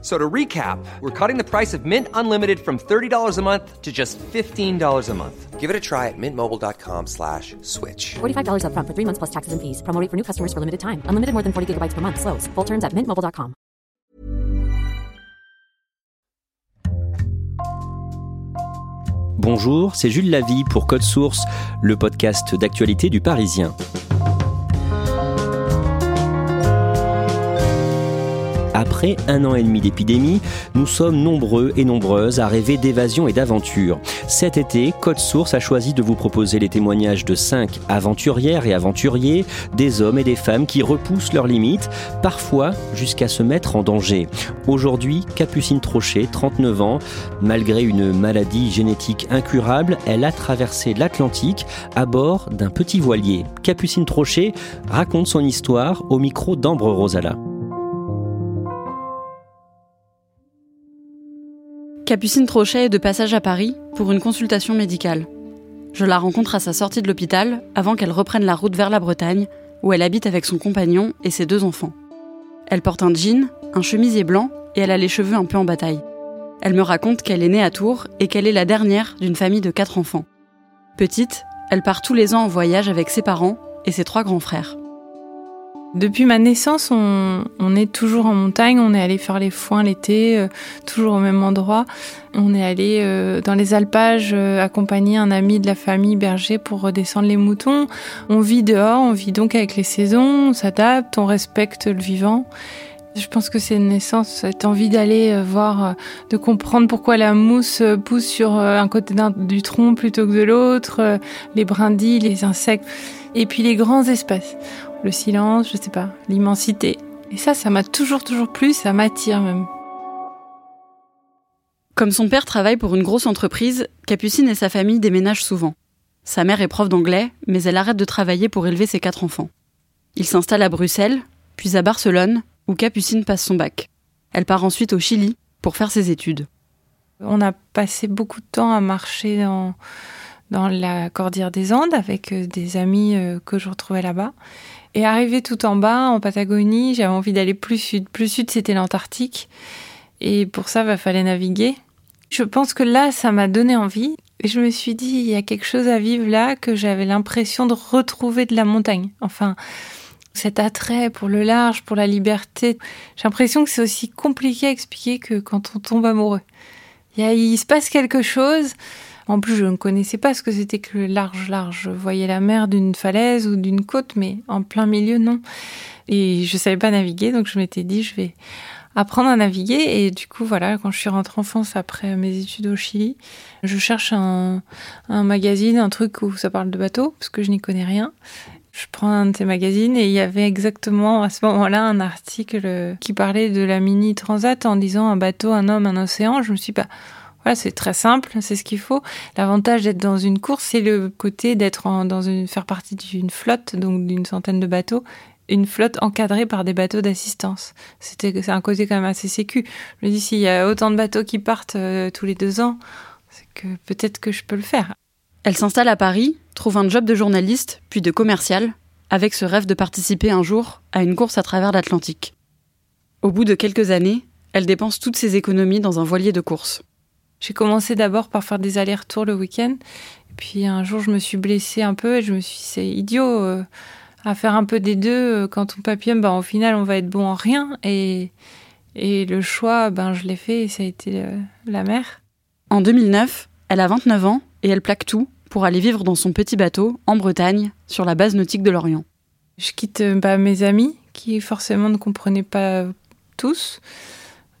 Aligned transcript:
So 0.00 0.16
to 0.16 0.30
recap, 0.30 0.78
we're 1.00 1.10
cutting 1.10 1.38
the 1.38 1.44
price 1.44 1.74
of 1.74 1.84
Mint 1.84 2.06
Unlimited 2.14 2.60
from 2.60 2.78
$30 2.78 3.36
a 3.36 3.42
month 3.42 3.82
to 3.82 3.90
just 3.90 4.16
$15 4.18 5.08
a 5.08 5.14
month. 5.14 5.58
Give 5.58 5.70
it 5.70 5.74
a 5.74 5.80
try 5.80 6.06
at 6.06 6.14
mintmobile.com 6.16 7.08
slash 7.08 7.56
switch. 7.62 8.14
$45 8.20 8.62
upfront 8.62 8.86
for 8.86 8.94
three 8.94 9.04
months 9.04 9.18
plus 9.18 9.30
taxes 9.30 9.52
and 9.52 9.60
fees. 9.60 9.82
Promo 9.82 10.00
rate 10.00 10.08
for 10.08 10.16
new 10.16 10.22
customers 10.22 10.52
for 10.52 10.60
limited 10.60 10.78
time. 10.78 11.02
Unlimited 11.06 11.32
more 11.34 11.42
than 11.42 11.52
40 11.52 11.74
gigabytes 11.74 11.94
per 11.94 12.00
month. 12.00 12.20
Slows. 12.20 12.46
Full 12.54 12.64
terms 12.64 12.84
at 12.84 12.92
mintmobile.com. 12.92 13.54
Bonjour, 19.38 19.94
c'est 19.94 20.10
Jules 20.10 20.30
Lavie 20.30 20.64
pour 20.68 20.86
Code 20.86 21.02
Source, 21.02 21.40
le 21.80 21.96
podcast 21.96 22.54
d'actualité 22.54 23.08
du 23.08 23.20
Parisien. 23.20 23.74
Après 28.78 29.16
un 29.26 29.44
an 29.44 29.56
et 29.56 29.64
demi 29.64 29.80
d'épidémie, 29.80 30.40
nous 30.76 30.86
sommes 30.86 31.16
nombreux 31.16 31.72
et 31.76 31.84
nombreuses 31.84 32.38
à 32.38 32.46
rêver 32.46 32.76
d'évasion 32.76 33.26
et 33.26 33.32
d'aventure. 33.32 33.98
Cet 34.28 34.56
été, 34.56 34.94
Code 35.00 35.18
Source 35.18 35.52
a 35.52 35.58
choisi 35.58 35.94
de 35.94 36.02
vous 36.02 36.14
proposer 36.14 36.60
les 36.60 36.68
témoignages 36.68 37.24
de 37.24 37.34
cinq 37.34 37.80
aventurières 37.88 38.66
et 38.66 38.74
aventuriers, 38.74 39.44
des 39.76 40.00
hommes 40.00 40.20
et 40.20 40.22
des 40.22 40.36
femmes 40.36 40.64
qui 40.64 40.82
repoussent 40.82 41.32
leurs 41.32 41.48
limites, 41.48 41.90
parfois 42.22 42.70
jusqu'à 42.94 43.26
se 43.26 43.42
mettre 43.42 43.74
en 43.74 43.82
danger. 43.82 44.28
Aujourd'hui, 44.68 45.24
Capucine 45.34 45.80
Trochet, 45.80 46.28
39 46.30 46.80
ans, 46.80 46.98
malgré 47.42 47.82
une 47.82 48.12
maladie 48.12 48.70
génétique 48.70 49.26
incurable, 49.28 49.98
elle 50.06 50.22
a 50.22 50.30
traversé 50.30 50.94
l'Atlantique 50.94 51.66
à 51.96 52.06
bord 52.06 52.48
d'un 52.52 52.70
petit 52.70 53.00
voilier. 53.00 53.44
Capucine 53.64 54.04
Trochet 54.04 54.52
raconte 54.88 55.26
son 55.26 55.40
histoire 55.40 56.04
au 56.10 56.20
micro 56.20 56.54
d'Ambre 56.54 56.92
Rosala. 56.92 57.34
Capucine 62.08 62.46
Trochet 62.46 62.86
est 62.86 62.88
de 62.88 62.96
passage 62.96 63.34
à 63.34 63.42
Paris 63.42 63.76
pour 63.94 64.10
une 64.12 64.18
consultation 64.18 64.72
médicale. 64.72 65.26
Je 65.92 66.06
la 66.06 66.16
rencontre 66.16 66.54
à 66.54 66.58
sa 66.58 66.72
sortie 66.72 67.02
de 67.02 67.06
l'hôpital 67.06 67.62
avant 67.74 67.96
qu'elle 67.96 68.12
reprenne 68.12 68.46
la 68.46 68.54
route 68.54 68.74
vers 68.74 68.88
la 68.88 68.98
Bretagne, 68.98 69.46
où 69.82 69.92
elle 69.92 70.00
habite 70.00 70.24
avec 70.24 70.46
son 70.46 70.56
compagnon 70.56 71.12
et 71.22 71.30
ses 71.30 71.44
deux 71.44 71.64
enfants. 71.64 71.92
Elle 72.68 72.80
porte 72.80 73.02
un 73.02 73.12
jean, 73.12 73.50
un 73.74 73.82
chemisier 73.82 74.24
blanc 74.24 74.48
et 74.74 74.80
elle 74.80 74.90
a 74.90 74.96
les 74.96 75.08
cheveux 75.08 75.36
un 75.36 75.44
peu 75.44 75.58
en 75.58 75.66
bataille. 75.66 76.00
Elle 76.62 76.72
me 76.72 76.80
raconte 76.80 77.20
qu'elle 77.20 77.42
est 77.42 77.48
née 77.50 77.62
à 77.62 77.70
Tours 77.70 78.06
et 78.20 78.26
qu'elle 78.26 78.46
est 78.46 78.52
la 78.52 78.64
dernière 78.64 79.16
d'une 79.20 79.36
famille 79.36 79.60
de 79.60 79.70
quatre 79.70 79.98
enfants. 79.98 80.24
Petite, 80.96 81.44
elle 81.70 81.82
part 81.82 82.00
tous 82.00 82.14
les 82.14 82.34
ans 82.34 82.40
en 82.40 82.48
voyage 82.48 82.88
avec 82.88 83.10
ses 83.10 83.20
parents 83.20 83.58
et 83.84 83.92
ses 83.92 84.04
trois 84.04 84.24
grands 84.24 84.40
frères. 84.40 84.78
Depuis 85.94 86.26
ma 86.26 86.38
naissance, 86.38 86.90
on, 86.90 87.44
on, 87.58 87.74
est 87.74 87.90
toujours 87.90 88.26
en 88.26 88.34
montagne. 88.34 88.78
On 88.78 88.92
est 88.92 89.00
allé 89.00 89.16
faire 89.16 89.38
les 89.38 89.50
foins 89.50 89.82
l'été, 89.82 90.38
euh, 90.38 90.48
toujours 90.86 91.14
au 91.14 91.18
même 91.18 91.42
endroit. 91.42 91.86
On 92.34 92.54
est 92.54 92.62
allé 92.62 92.98
euh, 93.00 93.40
dans 93.40 93.54
les 93.54 93.72
alpages 93.72 94.32
euh, 94.34 94.62
accompagner 94.62 95.16
un 95.16 95.30
ami 95.30 95.60
de 95.60 95.66
la 95.66 95.74
famille 95.74 96.16
berger 96.16 96.58
pour 96.58 96.82
redescendre 96.82 97.26
les 97.26 97.38
moutons. 97.38 97.86
On 98.28 98.40
vit 98.40 98.62
dehors, 98.62 99.00
on 99.00 99.12
vit 99.12 99.32
donc 99.32 99.54
avec 99.54 99.76
les 99.76 99.82
saisons, 99.82 100.50
on 100.50 100.52
s'adapte, 100.52 101.16
on 101.16 101.24
respecte 101.24 101.86
le 101.86 102.00
vivant. 102.00 102.44
Je 103.18 103.26
pense 103.26 103.50
que 103.50 103.58
c'est 103.58 103.74
une 103.74 103.88
naissance, 103.88 104.28
cette 104.28 104.64
envie 104.64 104.88
d'aller 104.88 105.32
euh, 105.32 105.42
voir, 105.42 105.84
euh, 105.84 105.92
de 106.30 106.36
comprendre 106.36 106.86
pourquoi 106.86 107.16
la 107.16 107.34
mousse 107.34 107.80
euh, 107.80 107.96
pousse 107.96 108.26
sur 108.26 108.52
un 108.52 108.86
côté 108.86 109.14
du 109.36 109.62
tronc 109.62 109.94
plutôt 109.94 110.26
que 110.26 110.32
de 110.32 110.42
l'autre, 110.42 111.18
les 111.54 111.64
brindilles, 111.64 112.20
les 112.20 112.44
insectes, 112.44 112.84
et 113.34 113.46
puis 113.46 113.62
les 113.62 113.76
grands 113.76 114.04
espaces 114.04 114.56
le 115.04 115.12
silence, 115.12 115.70
je 115.70 115.76
sais 115.76 115.90
pas, 115.90 116.10
l'immensité. 116.28 116.98
Et 117.30 117.36
ça, 117.36 117.54
ça 117.54 117.70
m'a 117.70 117.84
toujours, 117.84 118.24
toujours 118.24 118.52
plu, 118.52 118.72
ça 118.72 118.92
m'attire 118.92 119.40
même. 119.40 119.66
Comme 121.94 122.10
son 122.10 122.28
père 122.28 122.44
travaille 122.44 122.76
pour 122.76 122.94
une 122.94 123.02
grosse 123.02 123.26
entreprise, 123.26 123.88
Capucine 124.06 124.48
et 124.48 124.54
sa 124.54 124.68
famille 124.68 125.00
déménagent 125.00 125.44
souvent. 125.44 125.74
Sa 126.24 126.44
mère 126.44 126.60
est 126.60 126.68
prof 126.68 126.88
d'anglais, 126.88 127.32
mais 127.46 127.62
elle 127.62 127.76
arrête 127.76 127.96
de 127.96 128.04
travailler 128.04 128.48
pour 128.48 128.66
élever 128.66 128.86
ses 128.86 129.00
quatre 129.00 129.24
enfants. 129.24 129.50
Il 130.14 130.24
s'installe 130.24 130.62
à 130.62 130.68
Bruxelles, 130.68 131.20
puis 131.56 131.76
à 131.76 131.82
Barcelone, 131.82 132.42
où 132.66 132.74
Capucine 132.74 133.24
passe 133.24 133.44
son 133.44 133.56
bac. 133.56 133.88
Elle 134.32 134.44
part 134.44 134.64
ensuite 134.64 134.92
au 134.92 134.98
Chili 134.98 135.36
pour 135.62 135.76
faire 135.76 135.90
ses 135.90 136.10
études. 136.10 136.46
On 137.20 137.40
a 137.40 137.52
passé 137.52 138.06
beaucoup 138.06 138.40
de 138.40 138.46
temps 138.52 138.72
à 138.72 138.80
marcher 138.80 139.42
dans, 139.42 139.74
dans 140.50 140.68
la 140.68 141.10
Cordillère 141.10 141.50
des 141.50 141.72
Andes 141.72 141.94
avec 141.94 142.32
des 142.32 142.76
amis 142.76 143.16
que 143.44 143.58
je 143.58 143.68
retrouvais 143.68 144.02
là-bas. 144.02 144.32
Et 144.94 145.04
arrivé 145.04 145.42
tout 145.42 145.64
en 145.64 145.76
bas, 145.76 146.08
en 146.08 146.20
Patagonie, 146.20 146.94
j'avais 146.94 147.08
envie 147.08 147.32
d'aller 147.32 147.54
plus 147.54 147.78
sud. 147.78 148.08
Plus 148.08 148.32
sud, 148.32 148.50
c'était 148.50 148.74
l'Antarctique. 148.74 149.48
Et 150.20 150.46
pour 150.46 150.68
ça, 150.68 150.84
il 150.90 150.98
fallait 150.98 151.22
naviguer. 151.22 151.76
Je 152.30 152.42
pense 152.42 152.74
que 152.74 152.82
là, 152.82 153.12
ça 153.12 153.32
m'a 153.32 153.48
donné 153.48 153.76
envie. 153.76 154.16
Et 154.40 154.48
je 154.48 154.60
me 154.60 154.70
suis 154.70 154.94
dit, 154.94 155.06
il 155.06 155.26
y 155.26 155.34
a 155.34 155.42
quelque 155.42 155.64
chose 155.66 155.88
à 155.88 155.98
vivre 155.98 156.26
là 156.26 156.56
que 156.56 156.76
j'avais 156.76 157.04
l'impression 157.04 157.66
de 157.66 157.74
retrouver 157.74 158.46
de 158.46 158.54
la 158.54 158.64
montagne. 158.64 159.10
Enfin, 159.20 159.56
cet 160.34 160.58
attrait 160.58 161.10
pour 161.10 161.28
le 161.28 161.42
large, 161.42 161.82
pour 161.82 161.96
la 161.96 162.06
liberté. 162.06 162.78
J'ai 163.16 163.24
l'impression 163.24 163.64
que 163.64 163.70
c'est 163.70 163.82
aussi 163.82 164.08
compliqué 164.08 164.68
à 164.68 164.70
expliquer 164.70 165.18
que 165.18 165.40
quand 165.40 165.72
on 165.74 165.80
tombe 165.80 166.06
amoureux. 166.06 166.40
Il, 167.16 167.24
y 167.24 167.26
a, 167.26 167.32
il 167.32 167.58
se 167.58 167.66
passe 167.66 167.88
quelque 167.88 168.22
chose. 168.22 168.74
En 169.28 169.40
plus, 169.40 169.56
je 169.56 169.66
ne 169.66 169.76
connaissais 169.76 170.16
pas 170.16 170.32
ce 170.32 170.42
que 170.42 170.50
c'était 170.50 170.78
que 170.78 170.96
le 170.96 171.06
large, 171.06 171.50
large. 171.50 171.82
Je 171.84 171.90
voyais 171.90 172.26
la 172.26 172.40
mer 172.40 172.66
d'une 172.66 172.94
falaise 172.94 173.46
ou 173.46 173.56
d'une 173.56 173.84
côte, 173.84 174.16
mais 174.16 174.38
en 174.48 174.62
plein 174.62 174.86
milieu, 174.86 175.18
non. 175.18 175.40
Et 176.08 176.44
je 176.44 176.56
savais 176.56 176.78
pas 176.78 176.90
naviguer, 176.90 177.30
donc 177.30 177.46
je 177.46 177.58
m'étais 177.58 177.84
dit, 177.84 178.02
je 178.02 178.14
vais 178.14 178.34
apprendre 178.96 179.28
à 179.28 179.36
naviguer. 179.36 179.74
Et 179.74 180.10
du 180.10 180.26
coup, 180.26 180.46
voilà, 180.46 180.78
quand 180.78 180.90
je 180.90 180.98
suis 180.98 181.10
rentrée 181.10 181.40
en 181.40 181.42
France 181.42 181.76
après 181.76 182.16
mes 182.16 182.38
études 182.38 182.68
au 182.68 182.76
Chili, 182.76 183.18
je 183.62 183.76
cherche 183.76 184.14
un, 184.14 184.62
magazine, 185.10 185.76
un 185.76 185.90
truc 185.90 186.22
où 186.22 186.34
ça 186.34 186.48
parle 186.48 186.70
de 186.70 186.78
bateau, 186.78 187.14
parce 187.18 187.28
que 187.28 187.42
je 187.42 187.50
n'y 187.50 187.58
connais 187.58 187.84
rien. 187.84 188.12
Je 188.72 188.86
prends 188.90 189.08
un 189.08 189.26
de 189.26 189.36
ces 189.36 189.44
magazines 189.44 189.96
et 189.96 190.06
il 190.06 190.12
y 190.12 190.20
avait 190.20 190.46
exactement 190.46 191.22
à 191.22 191.30
ce 191.30 191.44
moment-là 191.44 191.82
un 191.82 192.00
article 192.00 192.96
qui 193.00 193.12
parlait 193.12 193.50
de 193.50 193.62
la 193.62 193.80
mini 193.80 194.14
transat 194.14 194.64
en 194.66 194.76
disant 194.76 195.08
un 195.08 195.16
bateau, 195.16 195.52
un 195.52 195.68
homme, 195.68 195.86
un 195.86 196.02
océan. 196.02 196.42
Je 196.42 196.52
me 196.52 196.56
suis 196.56 196.72
pas 196.72 196.86
c'est 197.54 197.72
très 197.72 197.92
simple, 197.92 198.36
c'est 198.40 198.56
ce 198.56 198.64
qu'il 198.64 198.78
faut. 198.78 199.02
L'avantage 199.36 199.82
d'être 199.82 199.98
dans 199.98 200.18
une 200.18 200.38
course, 200.38 200.64
c'est 200.64 200.80
le 200.80 201.08
côté 201.08 201.54
d'être 201.54 202.04
dans 202.04 202.22
une, 202.22 202.48
faire 202.48 202.66
partie 202.66 202.96
d'une 202.96 203.30
flotte, 203.30 203.76
donc 203.76 204.06
d'une 204.06 204.26
centaine 204.26 204.60
de 204.60 204.66
bateaux, 204.66 205.04
une 205.48 205.66
flotte 205.66 205.96
encadrée 206.02 206.46
par 206.46 206.64
des 206.64 206.74
bateaux 206.74 207.00
d'assistance. 207.00 207.74
C'est 208.00 208.48
un 208.48 208.60
côté 208.60 208.86
quand 208.86 208.96
même 208.96 209.04
assez 209.04 209.28
sécu. 209.28 209.64
Je 210.00 210.06
me 210.06 210.12
dis, 210.12 210.20
s'il 210.20 210.38
y 210.38 210.48
a 210.48 210.68
autant 210.68 210.90
de 210.90 210.96
bateaux 210.96 211.24
qui 211.24 211.38
partent 211.38 211.76
euh, 211.76 212.10
tous 212.10 212.26
les 212.26 212.34
deux 212.34 212.60
ans, 212.60 212.78
c'est 213.30 213.46
que 213.54 213.68
peut-être 213.86 214.18
que 214.20 214.32
je 214.32 214.44
peux 214.44 214.56
le 214.56 214.62
faire. 214.62 214.94
Elle 215.44 215.56
s'installe 215.56 215.88
à 215.88 215.96
Paris, 215.96 216.36
trouve 216.54 216.76
un 216.76 216.88
job 216.88 217.04
de 217.04 217.14
journaliste, 217.14 217.80
puis 217.88 218.02
de 218.02 218.10
commercial, 218.10 218.72
avec 219.10 219.34
ce 219.34 219.44
rêve 219.44 219.66
de 219.66 219.74
participer 219.74 220.30
un 220.30 220.42
jour 220.42 220.82
à 220.92 221.02
une 221.02 221.16
course 221.16 221.38
à 221.38 221.42
travers 221.42 221.72
l'Atlantique. 221.72 222.34
Au 223.22 223.32
bout 223.32 223.44
de 223.44 223.54
quelques 223.54 223.90
années, 223.90 224.26
elle 224.52 224.66
dépense 224.66 224.98
toutes 224.98 225.16
ses 225.16 225.36
économies 225.36 225.80
dans 225.80 225.98
un 226.00 226.04
voilier 226.04 226.32
de 226.32 226.40
course. 226.40 226.82
J'ai 227.40 227.54
commencé 227.54 227.94
d'abord 227.94 228.28
par 228.28 228.42
faire 228.44 228.58
des 228.58 228.78
allers-retours 228.78 229.24
le 229.24 229.34
week-end. 229.34 229.76
Puis 230.36 230.66
un 230.66 230.84
jour, 230.84 231.00
je 231.00 231.10
me 231.10 231.18
suis 231.18 231.36
blessée 231.36 231.82
un 231.82 231.94
peu 231.94 232.16
et 232.16 232.22
je 232.22 232.32
me 232.32 232.40
suis 232.40 232.58
dit, 232.58 232.64
c'est 232.64 232.88
idiot 232.88 233.24
euh, 233.24 233.62
à 234.24 234.34
faire 234.34 234.54
un 234.54 234.64
peu 234.64 234.80
des 234.80 234.96
deux. 234.96 235.44
Euh, 235.44 235.48
quand 235.48 235.76
on 235.78 235.82
papillonne, 235.82 236.20
ben, 236.20 236.36
au 236.36 236.42
final, 236.42 236.74
on 236.74 236.84
va 236.84 236.96
être 236.96 237.08
bon 237.08 237.24
en 237.24 237.34
rien. 237.34 237.76
Et, 237.82 238.30
et 238.94 239.26
le 239.26 239.40
choix, 239.40 239.90
ben, 239.90 240.14
je 240.14 240.26
l'ai 240.26 240.36
fait 240.36 240.62
et 240.62 240.68
ça 240.68 240.82
a 240.82 240.86
été 240.86 241.22
euh, 241.22 241.38
la 241.66 241.84
mer. 241.84 242.22
En 242.70 242.80
2009, 242.80 243.48
elle 243.68 243.80
a 243.80 243.88
29 243.88 244.24
ans 244.26 244.40
et 244.62 244.68
elle 244.68 244.80
plaque 244.80 245.06
tout 245.06 245.28
pour 245.50 245.64
aller 245.64 245.80
vivre 245.80 246.04
dans 246.04 246.14
son 246.14 246.32
petit 246.32 246.56
bateau 246.56 247.00
en 247.06 247.16
Bretagne, 247.16 247.72
sur 247.86 248.04
la 248.04 248.14
base 248.14 248.34
nautique 248.34 248.62
de 248.62 248.70
l'Orient. 248.70 249.04
Je 249.56 249.72
quitte 249.72 250.02
bah, 250.02 250.38
mes 250.38 250.62
amis 250.62 250.96
qui 251.14 251.40
forcément 251.40 251.88
ne 251.88 251.96
comprenaient 251.96 252.42
pas 252.42 252.84
tous. 253.36 253.80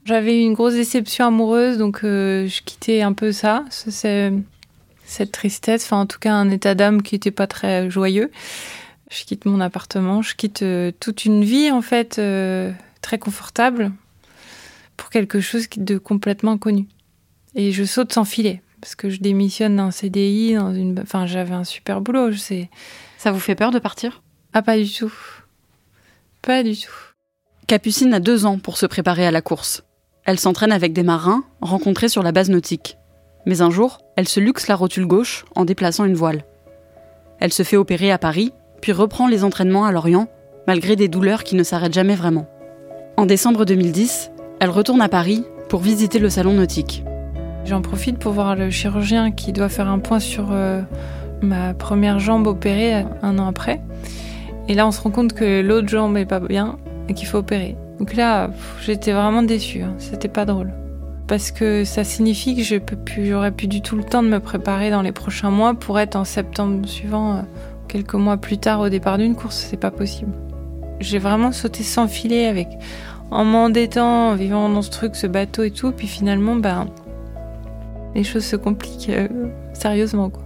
J'avais 0.08 0.42
une 0.42 0.54
grosse 0.54 0.72
déception 0.72 1.26
amoureuse, 1.26 1.76
donc 1.76 2.02
euh, 2.02 2.46
je 2.46 2.62
quittais 2.62 3.02
un 3.02 3.12
peu 3.12 3.30
ça, 3.30 3.66
c'est 3.68 4.32
cette 5.04 5.32
tristesse, 5.32 5.84
enfin 5.84 6.00
en 6.00 6.06
tout 6.06 6.18
cas 6.18 6.32
un 6.32 6.48
état 6.48 6.74
d'âme 6.74 7.02
qui 7.02 7.14
n'était 7.14 7.30
pas 7.30 7.46
très 7.46 7.90
joyeux. 7.90 8.30
Je 9.10 9.24
quitte 9.24 9.44
mon 9.44 9.60
appartement, 9.60 10.22
je 10.22 10.34
quitte 10.34 10.62
euh, 10.62 10.92
toute 10.98 11.26
une 11.26 11.44
vie 11.44 11.70
en 11.70 11.82
fait 11.82 12.18
euh, 12.18 12.72
très 13.02 13.18
confortable 13.18 13.92
pour 14.96 15.10
quelque 15.10 15.40
chose 15.40 15.68
de 15.76 15.98
complètement 15.98 16.52
inconnu. 16.52 16.86
Et 17.54 17.70
je 17.70 17.84
saute 17.84 18.14
sans 18.14 18.24
filet 18.24 18.62
parce 18.80 18.94
que 18.94 19.10
je 19.10 19.20
démissionne 19.20 19.76
d'un 19.76 19.90
CDI, 19.90 20.54
dans 20.54 20.72
une, 20.72 20.98
enfin 21.00 21.26
j'avais 21.26 21.52
un 21.52 21.64
super 21.64 22.00
boulot, 22.00 22.30
je 22.30 22.38
sais. 22.38 22.70
Ça 23.18 23.30
vous 23.30 23.40
fait 23.40 23.56
peur 23.56 23.72
de 23.72 23.78
partir? 23.78 24.22
Ah 24.54 24.62
pas 24.62 24.78
du 24.78 24.90
tout, 24.90 25.12
pas 26.40 26.62
du 26.62 26.74
tout. 26.74 26.96
Capucine 27.66 28.14
a 28.14 28.20
deux 28.20 28.46
ans 28.46 28.58
pour 28.58 28.78
se 28.78 28.86
préparer 28.86 29.26
à 29.26 29.30
la 29.30 29.42
course. 29.42 29.82
Elle 30.28 30.38
s'entraîne 30.38 30.72
avec 30.72 30.92
des 30.92 31.04
marins 31.04 31.42
rencontrés 31.62 32.10
sur 32.10 32.22
la 32.22 32.32
base 32.32 32.50
nautique. 32.50 32.98
Mais 33.46 33.62
un 33.62 33.70
jour, 33.70 34.00
elle 34.14 34.28
se 34.28 34.40
luxe 34.40 34.68
la 34.68 34.76
rotule 34.76 35.06
gauche 35.06 35.46
en 35.56 35.64
déplaçant 35.64 36.04
une 36.04 36.12
voile. 36.12 36.44
Elle 37.40 37.50
se 37.50 37.62
fait 37.62 37.78
opérer 37.78 38.12
à 38.12 38.18
Paris, 38.18 38.52
puis 38.82 38.92
reprend 38.92 39.26
les 39.26 39.42
entraînements 39.42 39.86
à 39.86 39.90
Lorient, 39.90 40.28
malgré 40.66 40.96
des 40.96 41.08
douleurs 41.08 41.44
qui 41.44 41.56
ne 41.56 41.62
s'arrêtent 41.62 41.94
jamais 41.94 42.14
vraiment. 42.14 42.46
En 43.16 43.24
décembre 43.24 43.64
2010, 43.64 44.30
elle 44.60 44.68
retourne 44.68 45.00
à 45.00 45.08
Paris 45.08 45.46
pour 45.70 45.80
visiter 45.80 46.18
le 46.18 46.28
salon 46.28 46.52
nautique. 46.52 47.04
J'en 47.64 47.80
profite 47.80 48.18
pour 48.18 48.32
voir 48.32 48.54
le 48.54 48.68
chirurgien 48.68 49.30
qui 49.30 49.54
doit 49.54 49.70
faire 49.70 49.88
un 49.88 49.98
point 49.98 50.20
sur 50.20 50.48
euh, 50.52 50.82
ma 51.40 51.72
première 51.72 52.18
jambe 52.18 52.48
opérée 52.48 53.02
un 53.22 53.38
an 53.38 53.46
après. 53.46 53.80
Et 54.68 54.74
là, 54.74 54.86
on 54.86 54.90
se 54.90 55.00
rend 55.00 55.10
compte 55.10 55.32
que 55.32 55.62
l'autre 55.62 55.88
jambe 55.88 56.18
est 56.18 56.26
pas 56.26 56.40
bien 56.40 56.76
et 57.08 57.14
qu'il 57.14 57.26
faut 57.26 57.38
opérer. 57.38 57.76
Donc 57.98 58.14
là, 58.14 58.50
j'étais 58.84 59.12
vraiment 59.12 59.42
déçue. 59.42 59.82
Hein. 59.82 59.94
C'était 59.98 60.28
pas 60.28 60.44
drôle. 60.44 60.72
Parce 61.26 61.50
que 61.50 61.84
ça 61.84 62.04
signifie 62.04 62.56
que 62.56 62.62
j'aurais 62.62 63.50
plus 63.50 63.66
du 63.66 63.82
tout 63.82 63.96
le 63.96 64.04
temps 64.04 64.22
de 64.22 64.28
me 64.28 64.40
préparer 64.40 64.90
dans 64.90 65.02
les 65.02 65.12
prochains 65.12 65.50
mois 65.50 65.74
pour 65.74 65.98
être 65.98 66.16
en 66.16 66.24
septembre 66.24 66.86
suivant, 66.88 67.36
euh, 67.36 67.40
quelques 67.86 68.14
mois 68.14 68.38
plus 68.38 68.58
tard 68.58 68.80
au 68.80 68.88
départ 68.88 69.18
d'une 69.18 69.34
course. 69.34 69.66
C'est 69.68 69.76
pas 69.76 69.90
possible. 69.90 70.32
J'ai 71.00 71.18
vraiment 71.18 71.52
sauté 71.52 71.82
sans 71.82 72.08
filet 72.08 72.46
avec, 72.46 72.68
en 73.30 73.44
m'endettant, 73.44 74.30
en 74.30 74.34
vivant 74.34 74.68
dans 74.68 74.82
ce 74.82 74.90
truc, 74.90 75.16
ce 75.16 75.26
bateau 75.26 75.64
et 75.64 75.70
tout. 75.70 75.92
Puis 75.92 76.06
finalement, 76.06 76.56
ben, 76.56 76.86
les 78.14 78.24
choses 78.24 78.44
se 78.44 78.56
compliquent 78.56 79.10
euh, 79.10 79.28
sérieusement, 79.74 80.30
quoi. 80.30 80.44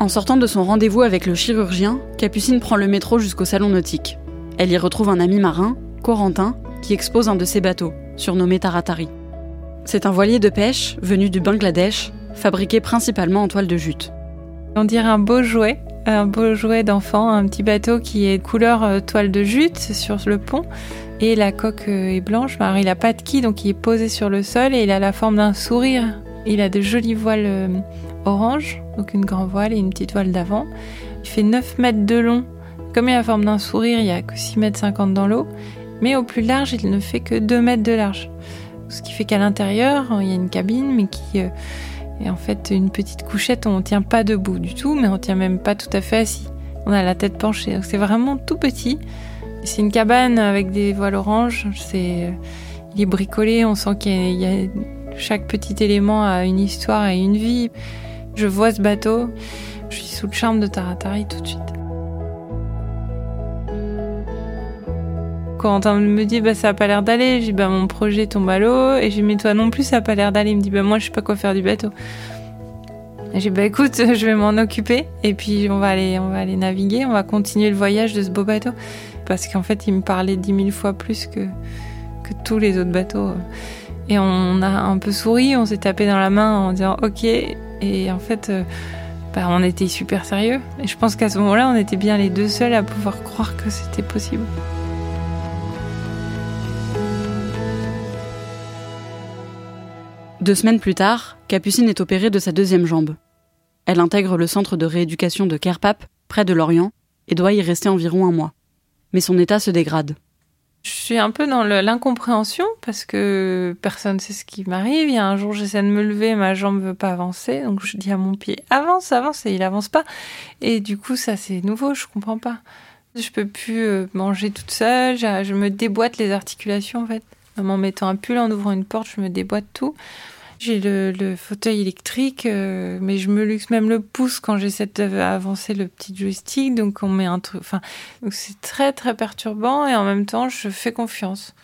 En 0.00 0.08
sortant 0.08 0.36
de 0.36 0.46
son 0.46 0.62
rendez-vous 0.62 1.02
avec 1.02 1.26
le 1.26 1.34
chirurgien, 1.34 1.98
Capucine 2.18 2.60
prend 2.60 2.76
le 2.76 2.86
métro 2.86 3.18
jusqu'au 3.18 3.44
salon 3.44 3.68
nautique. 3.68 4.16
Elle 4.56 4.70
y 4.70 4.78
retrouve 4.78 5.08
un 5.08 5.18
ami 5.18 5.40
marin, 5.40 5.76
Corentin, 6.02 6.56
qui 6.82 6.94
expose 6.94 7.28
un 7.28 7.36
de 7.36 7.44
ses 7.44 7.60
bateaux, 7.60 7.92
surnommé 8.16 8.58
Taratari. 8.58 9.08
C'est 9.84 10.06
un 10.06 10.10
voilier 10.10 10.38
de 10.38 10.48
pêche 10.48 10.96
venu 11.00 11.30
du 11.30 11.40
Bangladesh, 11.40 12.12
fabriqué 12.34 12.80
principalement 12.80 13.42
en 13.42 13.48
toile 13.48 13.66
de 13.66 13.76
jute. 13.76 14.12
On 14.76 14.84
dirait 14.84 15.08
un 15.08 15.18
beau 15.18 15.42
jouet, 15.42 15.80
un 16.06 16.26
beau 16.26 16.54
jouet 16.54 16.84
d'enfant, 16.84 17.30
un 17.30 17.46
petit 17.46 17.62
bateau 17.62 17.98
qui 17.98 18.26
est 18.26 18.38
couleur 18.38 18.82
euh, 18.82 19.00
toile 19.00 19.30
de 19.30 19.42
jute 19.42 19.78
sur 19.78 20.16
le 20.26 20.38
pont 20.38 20.62
et 21.20 21.34
la 21.36 21.52
coque 21.52 21.86
euh, 21.88 22.16
est 22.16 22.20
blanche. 22.20 22.58
Il 22.76 22.88
a 22.88 22.94
pas 22.94 23.12
de 23.12 23.22
quille, 23.22 23.40
donc 23.40 23.64
il 23.64 23.70
est 23.70 23.74
posé 23.74 24.08
sur 24.08 24.28
le 24.28 24.42
sol 24.42 24.74
et 24.74 24.82
il 24.82 24.90
a 24.90 24.98
la 24.98 25.12
forme 25.12 25.36
d'un 25.36 25.52
sourire. 25.52 26.20
Il 26.46 26.60
a 26.60 26.68
de 26.68 26.80
jolies 26.80 27.14
voiles 27.14 27.44
euh, 27.46 27.68
orange, 28.24 28.82
donc 28.96 29.14
une 29.14 29.24
grande 29.24 29.50
voile 29.50 29.72
et 29.72 29.76
une 29.76 29.90
petite 29.90 30.12
voile 30.12 30.32
d'avant. 30.32 30.66
Il 31.24 31.28
fait 31.28 31.42
9 31.42 31.78
mètres 31.78 32.06
de 32.06 32.16
long. 32.16 32.44
Comme 32.94 33.08
il 33.08 33.12
a 33.12 33.18
la 33.18 33.22
forme 33.22 33.44
d'un 33.44 33.58
sourire, 33.58 33.98
il 33.98 34.04
n'y 34.04 34.10
a 34.10 34.22
que 34.22 34.36
6 34.36 34.58
mètres 34.58 34.78
50 34.78 35.12
dans 35.12 35.26
l'eau. 35.26 35.46
Mais 36.00 36.16
au 36.16 36.22
plus 36.22 36.42
large, 36.42 36.72
il 36.72 36.90
ne 36.90 37.00
fait 37.00 37.20
que 37.20 37.38
2 37.38 37.60
mètres 37.60 37.82
de 37.82 37.92
large. 37.92 38.30
Ce 38.88 39.02
qui 39.02 39.12
fait 39.12 39.24
qu'à 39.24 39.38
l'intérieur, 39.38 40.06
il 40.20 40.28
y 40.28 40.32
a 40.32 40.34
une 40.34 40.48
cabine, 40.48 40.94
mais 40.94 41.06
qui 41.06 41.40
euh, 41.40 41.48
est 42.20 42.30
en 42.30 42.36
fait 42.36 42.70
une 42.70 42.90
petite 42.90 43.24
couchette. 43.24 43.66
On 43.66 43.78
ne 43.78 43.82
tient 43.82 44.02
pas 44.02 44.24
debout 44.24 44.58
du 44.58 44.74
tout, 44.74 44.94
mais 44.94 45.08
on 45.08 45.14
ne 45.14 45.18
tient 45.18 45.34
même 45.34 45.58
pas 45.58 45.74
tout 45.74 45.90
à 45.92 46.00
fait 46.00 46.18
assis. 46.18 46.48
On 46.86 46.92
a 46.92 47.02
la 47.02 47.14
tête 47.14 47.36
penchée. 47.36 47.74
Donc 47.74 47.84
c'est 47.84 47.98
vraiment 47.98 48.36
tout 48.36 48.56
petit. 48.56 48.98
C'est 49.64 49.82
une 49.82 49.92
cabane 49.92 50.38
avec 50.38 50.70
des 50.70 50.92
voiles 50.92 51.16
oranges. 51.16 51.66
C'est, 51.76 52.26
euh, 52.26 52.30
il 52.94 53.02
est 53.02 53.06
bricolé. 53.06 53.64
On 53.64 53.74
sent 53.74 53.96
qu'il 53.98 54.32
y 54.32 54.46
a 54.46 54.68
chaque 55.18 55.46
petit 55.46 55.82
élément 55.82 56.24
a 56.24 56.44
une 56.44 56.60
histoire 56.60 57.08
et 57.08 57.18
une 57.18 57.36
vie. 57.36 57.70
Je 58.34 58.46
vois 58.46 58.72
ce 58.72 58.80
bateau, 58.80 59.28
je 59.90 59.96
suis 59.96 60.06
sous 60.06 60.26
le 60.26 60.32
charme 60.32 60.60
de 60.60 60.66
Taratari 60.66 61.26
tout 61.26 61.40
de 61.40 61.46
suite. 61.46 61.77
Quand 65.58 65.86
on 65.86 65.96
me 65.96 66.24
dit 66.24 66.40
bah 66.40 66.54
ça 66.54 66.68
a 66.68 66.74
pas 66.74 66.86
l'air 66.86 67.02
d'aller, 67.02 67.40
je 67.40 67.46
dis 67.46 67.52
bah 67.52 67.68
mon 67.68 67.86
projet 67.86 68.26
tombe 68.26 68.48
à 68.48 68.58
l'eau 68.58 68.96
et 68.96 69.08
dis 69.08 69.22
mais 69.22 69.36
toi 69.36 69.54
non 69.54 69.70
plus 69.70 69.82
ça 69.82 69.96
a 69.96 70.00
pas 70.00 70.14
l'air 70.14 70.30
d'aller. 70.30 70.52
Il 70.52 70.58
me 70.58 70.62
dit 70.62 70.70
bah 70.70 70.82
moi 70.82 70.98
je 70.98 71.06
sais 71.06 71.10
pas 71.10 71.22
quoi 71.22 71.36
faire 71.36 71.54
du 71.54 71.62
bateau. 71.62 71.90
J'ai 73.34 73.50
bah 73.50 73.64
écoute 73.64 73.96
je 74.14 74.26
vais 74.26 74.34
m'en 74.34 74.56
occuper 74.56 75.06
et 75.24 75.34
puis 75.34 75.68
on 75.70 75.78
va 75.78 75.88
aller 75.88 76.18
on 76.18 76.28
va 76.28 76.38
aller 76.38 76.56
naviguer, 76.56 77.04
on 77.04 77.12
va 77.12 77.24
continuer 77.24 77.70
le 77.70 77.76
voyage 77.76 78.14
de 78.14 78.22
ce 78.22 78.30
beau 78.30 78.44
bateau 78.44 78.70
parce 79.26 79.48
qu'en 79.48 79.62
fait 79.62 79.86
il 79.86 79.94
me 79.94 80.00
parlait 80.00 80.36
dix 80.36 80.52
mille 80.52 80.72
fois 80.72 80.92
plus 80.92 81.26
que 81.26 81.40
que 81.40 82.34
tous 82.44 82.58
les 82.58 82.78
autres 82.78 82.92
bateaux. 82.92 83.32
Et 84.08 84.18
on 84.18 84.62
a 84.62 84.68
un 84.68 84.96
peu 84.98 85.12
souri, 85.12 85.56
on 85.56 85.66
s'est 85.66 85.78
tapé 85.78 86.06
dans 86.06 86.18
la 86.18 86.30
main 86.30 86.58
en 86.58 86.72
disant 86.72 86.96
ok. 87.02 87.24
Et 87.80 88.10
en 88.10 88.18
fait, 88.18 88.48
euh, 88.48 88.62
bah, 89.34 89.46
on 89.50 89.62
était 89.62 89.88
super 89.88 90.24
sérieux. 90.24 90.60
Et 90.82 90.86
je 90.86 90.96
pense 90.96 91.16
qu'à 91.16 91.28
ce 91.28 91.38
moment-là, 91.38 91.68
on 91.68 91.76
était 91.76 91.96
bien 91.96 92.16
les 92.16 92.30
deux 92.30 92.48
seuls 92.48 92.74
à 92.74 92.82
pouvoir 92.82 93.22
croire 93.22 93.56
que 93.56 93.70
c'était 93.70 94.02
possible. 94.02 94.44
Deux 100.40 100.54
semaines 100.54 100.78
plus 100.78 100.94
tard, 100.94 101.36
Capucine 101.48 101.88
est 101.88 102.00
opérée 102.00 102.30
de 102.30 102.38
sa 102.38 102.52
deuxième 102.52 102.86
jambe. 102.86 103.16
Elle 103.86 103.98
intègre 103.98 104.36
le 104.36 104.46
centre 104.46 104.76
de 104.76 104.86
rééducation 104.86 105.46
de 105.46 105.56
Kerpap, 105.56 106.04
près 106.28 106.44
de 106.44 106.54
Lorient, 106.54 106.92
et 107.26 107.34
doit 107.34 107.52
y 107.52 107.60
rester 107.60 107.88
environ 107.88 108.24
un 108.24 108.30
mois. 108.30 108.52
Mais 109.12 109.20
son 109.20 109.36
état 109.36 109.58
se 109.58 109.72
dégrade. 109.72 110.14
Je 110.84 110.90
suis 110.90 111.18
un 111.18 111.32
peu 111.32 111.48
dans 111.48 111.64
l'incompréhension 111.64 112.64
parce 112.82 113.04
que 113.04 113.76
personne 113.82 114.16
ne 114.16 114.20
sait 114.20 114.32
ce 114.32 114.44
qui 114.44 114.62
m'arrive. 114.64 115.08
Il 115.08 115.14
y 115.14 115.18
a 115.18 115.26
un 115.26 115.36
jour, 115.36 115.54
j'essaie 115.54 115.82
de 115.82 115.88
me 115.88 116.04
lever, 116.04 116.36
ma 116.36 116.54
jambe 116.54 116.80
veut 116.80 116.94
pas 116.94 117.10
avancer, 117.10 117.62
donc 117.62 117.84
je 117.84 117.96
dis 117.96 118.12
à 118.12 118.16
mon 118.16 118.36
pied 118.36 118.64
avance, 118.70 119.10
avance, 119.10 119.44
et 119.44 119.52
il 119.52 119.62
avance 119.64 119.88
pas. 119.88 120.04
Et 120.60 120.78
du 120.78 120.98
coup, 120.98 121.16
ça 121.16 121.36
c'est 121.36 121.64
nouveau, 121.64 121.94
je 121.94 122.06
comprends 122.06 122.38
pas. 122.38 122.58
Je 123.16 123.30
peux 123.30 123.46
plus 123.46 123.84
euh, 123.84 124.06
manger 124.14 124.52
toute 124.52 124.70
seule, 124.70 125.18
je 125.18 125.54
me 125.54 125.68
déboîte 125.68 126.16
les 126.18 126.30
articulations 126.30 127.02
en 127.02 127.06
fait. 127.06 127.24
En 127.58 127.76
mettant 127.76 128.08
un 128.08 128.16
pull, 128.16 128.38
en 128.38 128.50
ouvrant 128.50 128.72
une 128.72 128.84
porte, 128.84 129.08
je 129.14 129.20
me 129.20 129.28
déboîte 129.28 129.66
tout. 129.72 129.94
J'ai 130.58 130.80
le, 130.80 131.36
fauteuil 131.36 131.80
électrique, 131.80 132.44
euh, 132.44 132.98
mais 133.00 133.18
je 133.18 133.30
me 133.30 133.44
luxe 133.44 133.70
même 133.70 133.88
le 133.88 134.00
pouce 134.00 134.40
quand 134.40 134.58
j'essaie 134.58 134.86
d'avancer 134.86 135.72
le 135.72 135.86
petit 135.86 136.16
joystick. 136.16 136.74
Donc 136.74 137.02
on 137.02 137.08
met 137.08 137.26
un 137.26 137.38
truc. 137.38 137.60
Enfin, 137.60 137.80
c'est 138.30 138.60
très 138.60 138.92
très 138.92 139.14
perturbant 139.14 139.86
et 139.86 139.94
en 139.94 140.04
même 140.04 140.26
temps 140.26 140.48
je 140.48 140.68
fais 140.68 140.92
confiance. 140.92 141.54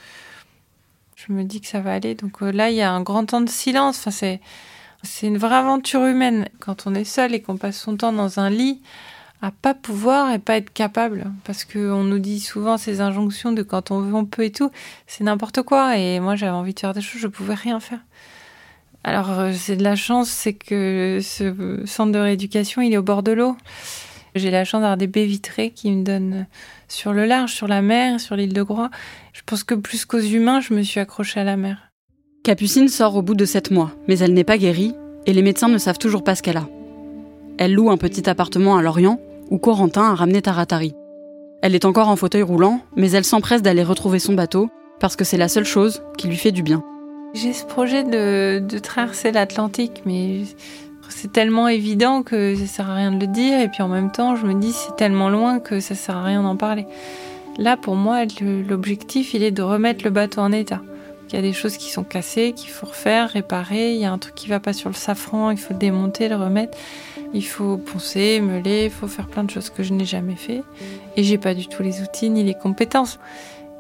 Je 1.16 1.32
me 1.32 1.42
dis 1.42 1.60
que 1.60 1.66
ça 1.66 1.80
va 1.80 1.92
aller. 1.92 2.14
Donc 2.14 2.42
euh, 2.42 2.52
là 2.52 2.70
il 2.70 2.76
y 2.76 2.82
a 2.82 2.92
un 2.92 3.02
grand 3.02 3.26
temps 3.26 3.40
de 3.40 3.48
silence. 3.48 3.98
Enfin 3.98 4.38
c'est 5.02 5.26
une 5.26 5.38
vraie 5.38 5.56
aventure 5.56 6.04
humaine 6.06 6.48
quand 6.60 6.86
on 6.86 6.94
est 6.94 7.04
seul 7.04 7.34
et 7.34 7.42
qu'on 7.42 7.56
passe 7.56 7.78
son 7.78 7.96
temps 7.96 8.12
dans 8.12 8.38
un 8.38 8.48
lit 8.48 8.80
à 9.44 9.50
pas 9.50 9.74
pouvoir 9.74 10.32
et 10.32 10.38
pas 10.38 10.56
être 10.56 10.72
capable 10.72 11.30
parce 11.44 11.64
que 11.64 11.92
on 11.92 12.04
nous 12.04 12.18
dit 12.18 12.40
souvent 12.40 12.78
ces 12.78 13.00
injonctions 13.00 13.52
de 13.52 13.62
quand 13.62 13.90
on 13.90 14.00
veut 14.00 14.14
on 14.14 14.24
peut 14.24 14.44
et 14.44 14.50
tout 14.50 14.70
c'est 15.06 15.22
n'importe 15.22 15.62
quoi 15.62 15.98
et 15.98 16.18
moi 16.18 16.34
j'avais 16.34 16.52
envie 16.52 16.72
de 16.72 16.80
faire 16.80 16.94
des 16.94 17.02
choses 17.02 17.20
je 17.20 17.28
pouvais 17.28 17.54
rien 17.54 17.78
faire 17.78 18.00
alors, 19.06 19.38
euh, 19.38 19.52
c'est 19.54 19.76
de 19.76 19.82
la 19.82 19.96
chance, 19.96 20.30
c'est 20.30 20.54
que 20.54 21.18
ce 21.22 21.82
centre 21.84 22.10
de 22.10 22.18
rééducation, 22.18 22.80
il 22.80 22.94
est 22.94 22.96
au 22.96 23.02
bord 23.02 23.22
de 23.22 23.32
l'eau. 23.32 23.54
J'ai 24.34 24.50
la 24.50 24.64
chance 24.64 24.80
d'avoir 24.80 24.96
des 24.96 25.06
baies 25.06 25.26
vitrées 25.26 25.70
qui 25.70 25.90
me 25.90 26.02
donnent 26.02 26.46
sur 26.88 27.12
le 27.12 27.26
large, 27.26 27.52
sur 27.52 27.68
la 27.68 27.82
mer, 27.82 28.18
sur 28.18 28.34
l'île 28.34 28.54
de 28.54 28.62
Groix. 28.62 28.90
Je 29.34 29.42
pense 29.44 29.62
que 29.62 29.74
plus 29.74 30.06
qu'aux 30.06 30.20
humains, 30.20 30.60
je 30.60 30.72
me 30.72 30.82
suis 30.82 31.00
accrochée 31.00 31.38
à 31.38 31.44
la 31.44 31.56
mer. 31.56 31.92
Capucine 32.42 32.88
sort 32.88 33.14
au 33.14 33.22
bout 33.22 33.34
de 33.34 33.44
sept 33.44 33.70
mois, 33.70 33.92
mais 34.08 34.18
elle 34.18 34.32
n'est 34.32 34.42
pas 34.42 34.58
guérie 34.58 34.94
et 35.26 35.34
les 35.34 35.42
médecins 35.42 35.68
ne 35.68 35.78
savent 35.78 35.98
toujours 35.98 36.24
pas 36.24 36.34
ce 36.34 36.42
qu'elle 36.42 36.56
a. 36.56 36.66
Elle 37.58 37.74
loue 37.74 37.90
un 37.90 37.96
petit 37.96 38.28
appartement 38.28 38.76
à 38.76 38.82
Lorient 38.82 39.20
où 39.50 39.58
Corentin 39.58 40.10
a 40.10 40.14
ramené 40.14 40.42
Taratari. 40.42 40.94
Elle 41.62 41.74
est 41.74 41.84
encore 41.84 42.08
en 42.08 42.16
fauteuil 42.16 42.42
roulant, 42.42 42.80
mais 42.96 43.10
elle 43.12 43.24
s'empresse 43.24 43.62
d'aller 43.62 43.82
retrouver 43.82 44.18
son 44.18 44.34
bateau 44.34 44.68
parce 45.00 45.16
que 45.16 45.24
c'est 45.24 45.36
la 45.36 45.48
seule 45.48 45.64
chose 45.64 46.02
qui 46.18 46.28
lui 46.28 46.36
fait 46.36 46.52
du 46.52 46.62
bien. 46.62 46.82
J'ai 47.34 47.52
ce 47.52 47.64
projet 47.64 48.04
de, 48.04 48.78
traverser 48.78 49.32
l'Atlantique, 49.32 50.02
mais 50.06 50.42
c'est 51.08 51.32
tellement 51.32 51.68
évident 51.68 52.22
que 52.22 52.54
ça 52.54 52.66
sert 52.66 52.90
à 52.90 52.94
rien 52.94 53.12
de 53.12 53.20
le 53.20 53.32
dire. 53.32 53.60
Et 53.60 53.68
puis 53.68 53.82
en 53.82 53.88
même 53.88 54.12
temps, 54.12 54.36
je 54.36 54.46
me 54.46 54.54
dis 54.54 54.72
c'est 54.72 54.94
tellement 54.96 55.30
loin 55.30 55.58
que 55.58 55.80
ça 55.80 55.94
sert 55.94 56.16
à 56.16 56.22
rien 56.22 56.42
d'en 56.42 56.56
parler. 56.56 56.86
Là, 57.58 57.76
pour 57.76 57.96
moi, 57.96 58.24
l'objectif, 58.68 59.34
il 59.34 59.42
est 59.42 59.50
de 59.50 59.62
remettre 59.62 60.04
le 60.04 60.10
bateau 60.10 60.40
en 60.40 60.52
état. 60.52 60.80
Il 61.30 61.36
y 61.36 61.38
a 61.38 61.42
des 61.42 61.52
choses 61.52 61.76
qui 61.76 61.90
sont 61.90 62.04
cassées, 62.04 62.52
qu'il 62.52 62.70
faut 62.70 62.86
refaire, 62.86 63.30
réparer. 63.30 63.94
Il 63.94 64.00
y 64.00 64.04
a 64.04 64.12
un 64.12 64.18
truc 64.18 64.34
qui 64.34 64.48
va 64.48 64.60
pas 64.60 64.72
sur 64.72 64.88
le 64.88 64.94
safran, 64.94 65.50
il 65.50 65.56
faut 65.56 65.72
le 65.72 65.78
démonter, 65.78 66.28
le 66.28 66.36
remettre. 66.36 66.76
Il 67.34 67.44
faut 67.44 67.76
poncer, 67.76 68.40
meuler, 68.40 68.84
il 68.84 68.90
faut 68.90 69.08
faire 69.08 69.26
plein 69.26 69.42
de 69.42 69.50
choses 69.50 69.68
que 69.68 69.82
je 69.82 69.92
n'ai 69.92 70.04
jamais 70.04 70.36
fait. 70.36 70.62
Et 71.16 71.24
j'ai 71.24 71.36
pas 71.36 71.52
du 71.52 71.66
tout 71.66 71.82
les 71.82 72.00
outils 72.00 72.30
ni 72.30 72.44
les 72.44 72.54
compétences. 72.54 73.18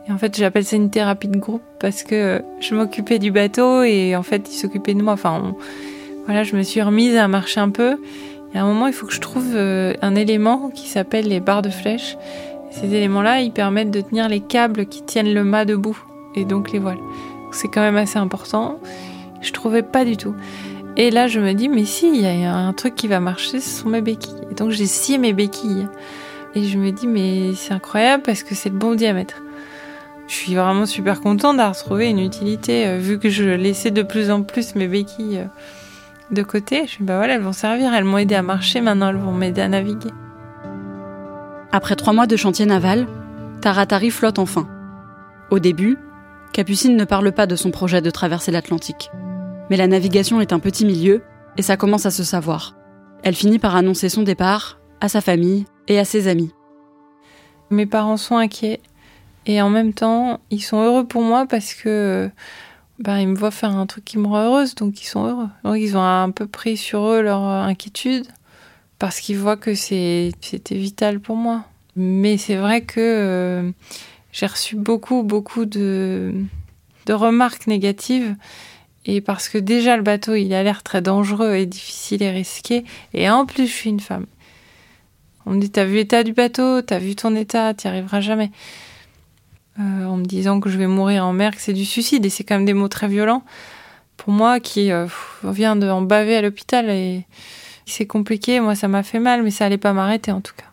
Et 0.08 0.12
en 0.12 0.18
fait, 0.18 0.36
j'appelle 0.36 0.64
ça 0.64 0.76
une 0.76 0.90
thérapie 0.90 1.28
de 1.28 1.38
groupe 1.38 1.62
parce 1.78 2.02
que 2.02 2.42
je 2.60 2.74
m'occupais 2.74 3.18
du 3.18 3.30
bateau 3.30 3.82
et 3.84 4.16
en 4.16 4.22
fait, 4.22 4.52
il 4.52 4.56
s'occupait 4.56 4.94
de 4.94 5.02
moi. 5.02 5.14
Enfin, 5.14 5.54
voilà, 6.26 6.42
je 6.42 6.56
me 6.56 6.62
suis 6.62 6.82
remise 6.82 7.16
à 7.16 7.28
marcher 7.28 7.60
un 7.60 7.70
peu. 7.70 7.96
Et 8.54 8.58
à 8.58 8.64
un 8.64 8.66
moment, 8.66 8.88
il 8.88 8.92
faut 8.92 9.06
que 9.06 9.14
je 9.14 9.20
trouve 9.20 9.52
euh, 9.54 9.94
un 10.02 10.14
élément 10.14 10.70
qui 10.70 10.88
s'appelle 10.88 11.28
les 11.28 11.40
barres 11.40 11.62
de 11.62 11.70
flèche. 11.70 12.16
Ces 12.70 12.92
éléments-là, 12.92 13.40
ils 13.40 13.52
permettent 13.52 13.92
de 13.92 14.00
tenir 14.00 14.28
les 14.28 14.40
câbles 14.40 14.86
qui 14.86 15.02
tiennent 15.02 15.32
le 15.32 15.44
mât 15.44 15.64
debout 15.64 15.98
et 16.34 16.44
donc 16.44 16.72
les 16.72 16.80
voiles. 16.80 16.98
C'est 17.52 17.68
quand 17.68 17.80
même 17.80 17.96
assez 17.96 18.18
important. 18.18 18.80
Je 19.40 19.52
trouvais 19.52 19.82
pas 19.82 20.04
du 20.04 20.16
tout. 20.16 20.34
Et 20.96 21.10
là, 21.10 21.26
je 21.26 21.40
me 21.40 21.52
dis, 21.54 21.68
mais 21.68 21.84
si, 21.84 22.08
il 22.08 22.20
y 22.20 22.44
a 22.44 22.54
un 22.54 22.72
truc 22.72 22.94
qui 22.94 23.08
va 23.08 23.18
marcher, 23.18 23.60
ce 23.60 23.82
sont 23.82 23.88
mes 23.88 24.00
béquilles. 24.00 24.42
Et 24.50 24.54
donc, 24.54 24.70
j'ai 24.70 24.86
scié 24.86 25.18
mes 25.18 25.32
béquilles. 25.32 25.88
Et 26.54 26.64
je 26.64 26.78
me 26.78 26.92
dis, 26.92 27.08
mais 27.08 27.54
c'est 27.54 27.74
incroyable 27.74 28.22
parce 28.22 28.44
que 28.44 28.54
c'est 28.54 28.68
le 28.68 28.76
bon 28.76 28.94
diamètre. 28.94 29.42
Je 30.28 30.34
suis 30.34 30.54
vraiment 30.54 30.86
super 30.86 31.20
contente 31.20 31.56
d'avoir 31.56 31.76
trouvé 31.76 32.08
une 32.08 32.20
utilité, 32.20 32.86
euh, 32.86 32.98
vu 32.98 33.18
que 33.18 33.28
je 33.28 33.44
laissais 33.44 33.90
de 33.90 34.02
plus 34.02 34.30
en 34.30 34.42
plus 34.42 34.74
mes 34.74 34.86
béquilles 34.86 35.40
euh, 35.40 35.46
de 36.30 36.42
côté. 36.42 36.86
Je 36.86 37.02
me 37.02 37.06
bah 37.06 37.16
voilà, 37.16 37.34
elles 37.34 37.42
vont 37.42 37.52
servir, 37.52 37.92
elles 37.92 38.04
m'ont 38.04 38.18
aidé 38.18 38.34
à 38.34 38.42
marcher, 38.42 38.80
maintenant 38.80 39.10
elles 39.10 39.16
vont 39.16 39.32
m'aider 39.32 39.60
à 39.60 39.68
naviguer. 39.68 40.10
Après 41.72 41.96
trois 41.96 42.14
mois 42.14 42.26
de 42.26 42.36
chantier 42.36 42.64
naval, 42.64 43.06
Taratari 43.60 44.10
flotte 44.10 44.38
enfin. 44.38 44.66
Au 45.50 45.58
début, 45.58 45.98
Capucine 46.52 46.96
ne 46.96 47.04
parle 47.04 47.32
pas 47.32 47.46
de 47.46 47.56
son 47.56 47.70
projet 47.70 48.00
de 48.00 48.10
traverser 48.10 48.50
l'Atlantique. 48.50 49.10
Mais 49.70 49.76
la 49.76 49.86
navigation 49.86 50.40
est 50.40 50.52
un 50.52 50.58
petit 50.58 50.84
milieu 50.84 51.22
et 51.56 51.62
ça 51.62 51.76
commence 51.76 52.06
à 52.06 52.10
se 52.10 52.24
savoir. 52.24 52.76
Elle 53.22 53.34
finit 53.34 53.58
par 53.58 53.76
annoncer 53.76 54.08
son 54.08 54.22
départ 54.22 54.78
à 55.00 55.08
sa 55.08 55.20
famille 55.20 55.64
et 55.88 55.98
à 55.98 56.04
ses 56.04 56.28
amis. 56.28 56.50
Mes 57.70 57.86
parents 57.86 58.16
sont 58.16 58.36
inquiets 58.36 58.80
et 59.46 59.60
en 59.62 59.70
même 59.70 59.92
temps, 59.92 60.40
ils 60.50 60.62
sont 60.62 60.80
heureux 60.82 61.06
pour 61.06 61.22
moi 61.22 61.46
parce 61.46 61.74
que 61.74 62.30
ben, 62.98 63.18
ils 63.18 63.28
me 63.28 63.36
voient 63.36 63.50
faire 63.50 63.70
un 63.70 63.86
truc 63.86 64.04
qui 64.04 64.18
me 64.18 64.26
rend 64.26 64.44
heureuse, 64.44 64.74
donc 64.74 65.02
ils 65.02 65.06
sont 65.06 65.24
heureux. 65.26 65.48
Donc 65.64 65.76
ils 65.78 65.96
ont 65.96 66.02
un 66.02 66.30
peu 66.30 66.46
pris 66.46 66.76
sur 66.76 67.06
eux 67.06 67.22
leur 67.22 67.42
inquiétude 67.42 68.26
parce 68.98 69.20
qu'ils 69.20 69.38
voient 69.38 69.56
que 69.56 69.74
c'était 69.74 70.32
vital 70.70 71.20
pour 71.20 71.36
moi. 71.36 71.64
Mais 71.96 72.36
c'est 72.36 72.56
vrai 72.56 72.82
que 72.82 73.00
euh, 73.00 73.70
j'ai 74.32 74.46
reçu 74.46 74.76
beaucoup, 74.76 75.22
beaucoup 75.22 75.64
de, 75.64 76.34
de 77.06 77.12
remarques 77.12 77.66
négatives. 77.66 78.36
Et 79.06 79.20
parce 79.20 79.48
que 79.48 79.58
déjà 79.58 79.96
le 79.96 80.02
bateau, 80.02 80.34
il 80.34 80.54
a 80.54 80.62
l'air 80.62 80.82
très 80.82 81.02
dangereux 81.02 81.54
et 81.54 81.66
difficile 81.66 82.22
et 82.22 82.30
risqué. 82.30 82.84
Et 83.12 83.28
en 83.28 83.44
plus, 83.46 83.66
je 83.66 83.72
suis 83.72 83.90
une 83.90 84.00
femme. 84.00 84.26
On 85.46 85.52
me 85.52 85.60
dit, 85.60 85.70
t'as 85.70 85.84
vu 85.84 85.96
l'état 85.96 86.24
du 86.24 86.32
bateau, 86.32 86.80
t'as 86.80 86.98
vu 86.98 87.14
ton 87.14 87.36
état, 87.36 87.74
t'y 87.74 87.86
arriveras 87.86 88.20
jamais. 88.20 88.50
Euh, 89.78 90.04
en 90.06 90.16
me 90.16 90.24
disant 90.24 90.60
que 90.60 90.70
je 90.70 90.78
vais 90.78 90.86
mourir 90.86 91.26
en 91.26 91.32
mer, 91.32 91.54
que 91.54 91.60
c'est 91.60 91.74
du 91.74 91.84
suicide. 91.84 92.24
Et 92.24 92.30
c'est 92.30 92.44
quand 92.44 92.54
même 92.54 92.64
des 92.64 92.72
mots 92.72 92.88
très 92.88 93.08
violents. 93.08 93.44
Pour 94.16 94.32
moi, 94.32 94.60
qui 94.60 94.90
euh, 94.90 95.06
vient 95.42 95.76
de 95.76 96.04
baver 96.04 96.36
à 96.36 96.42
l'hôpital, 96.42 96.88
et 96.88 97.26
c'est 97.84 98.06
compliqué. 98.06 98.60
Moi, 98.60 98.74
ça 98.74 98.88
m'a 98.88 99.02
fait 99.02 99.18
mal, 99.18 99.42
mais 99.42 99.50
ça 99.50 99.66
allait 99.66 99.76
pas 99.76 99.92
m'arrêter 99.92 100.32
en 100.32 100.40
tout 100.40 100.54
cas. 100.56 100.64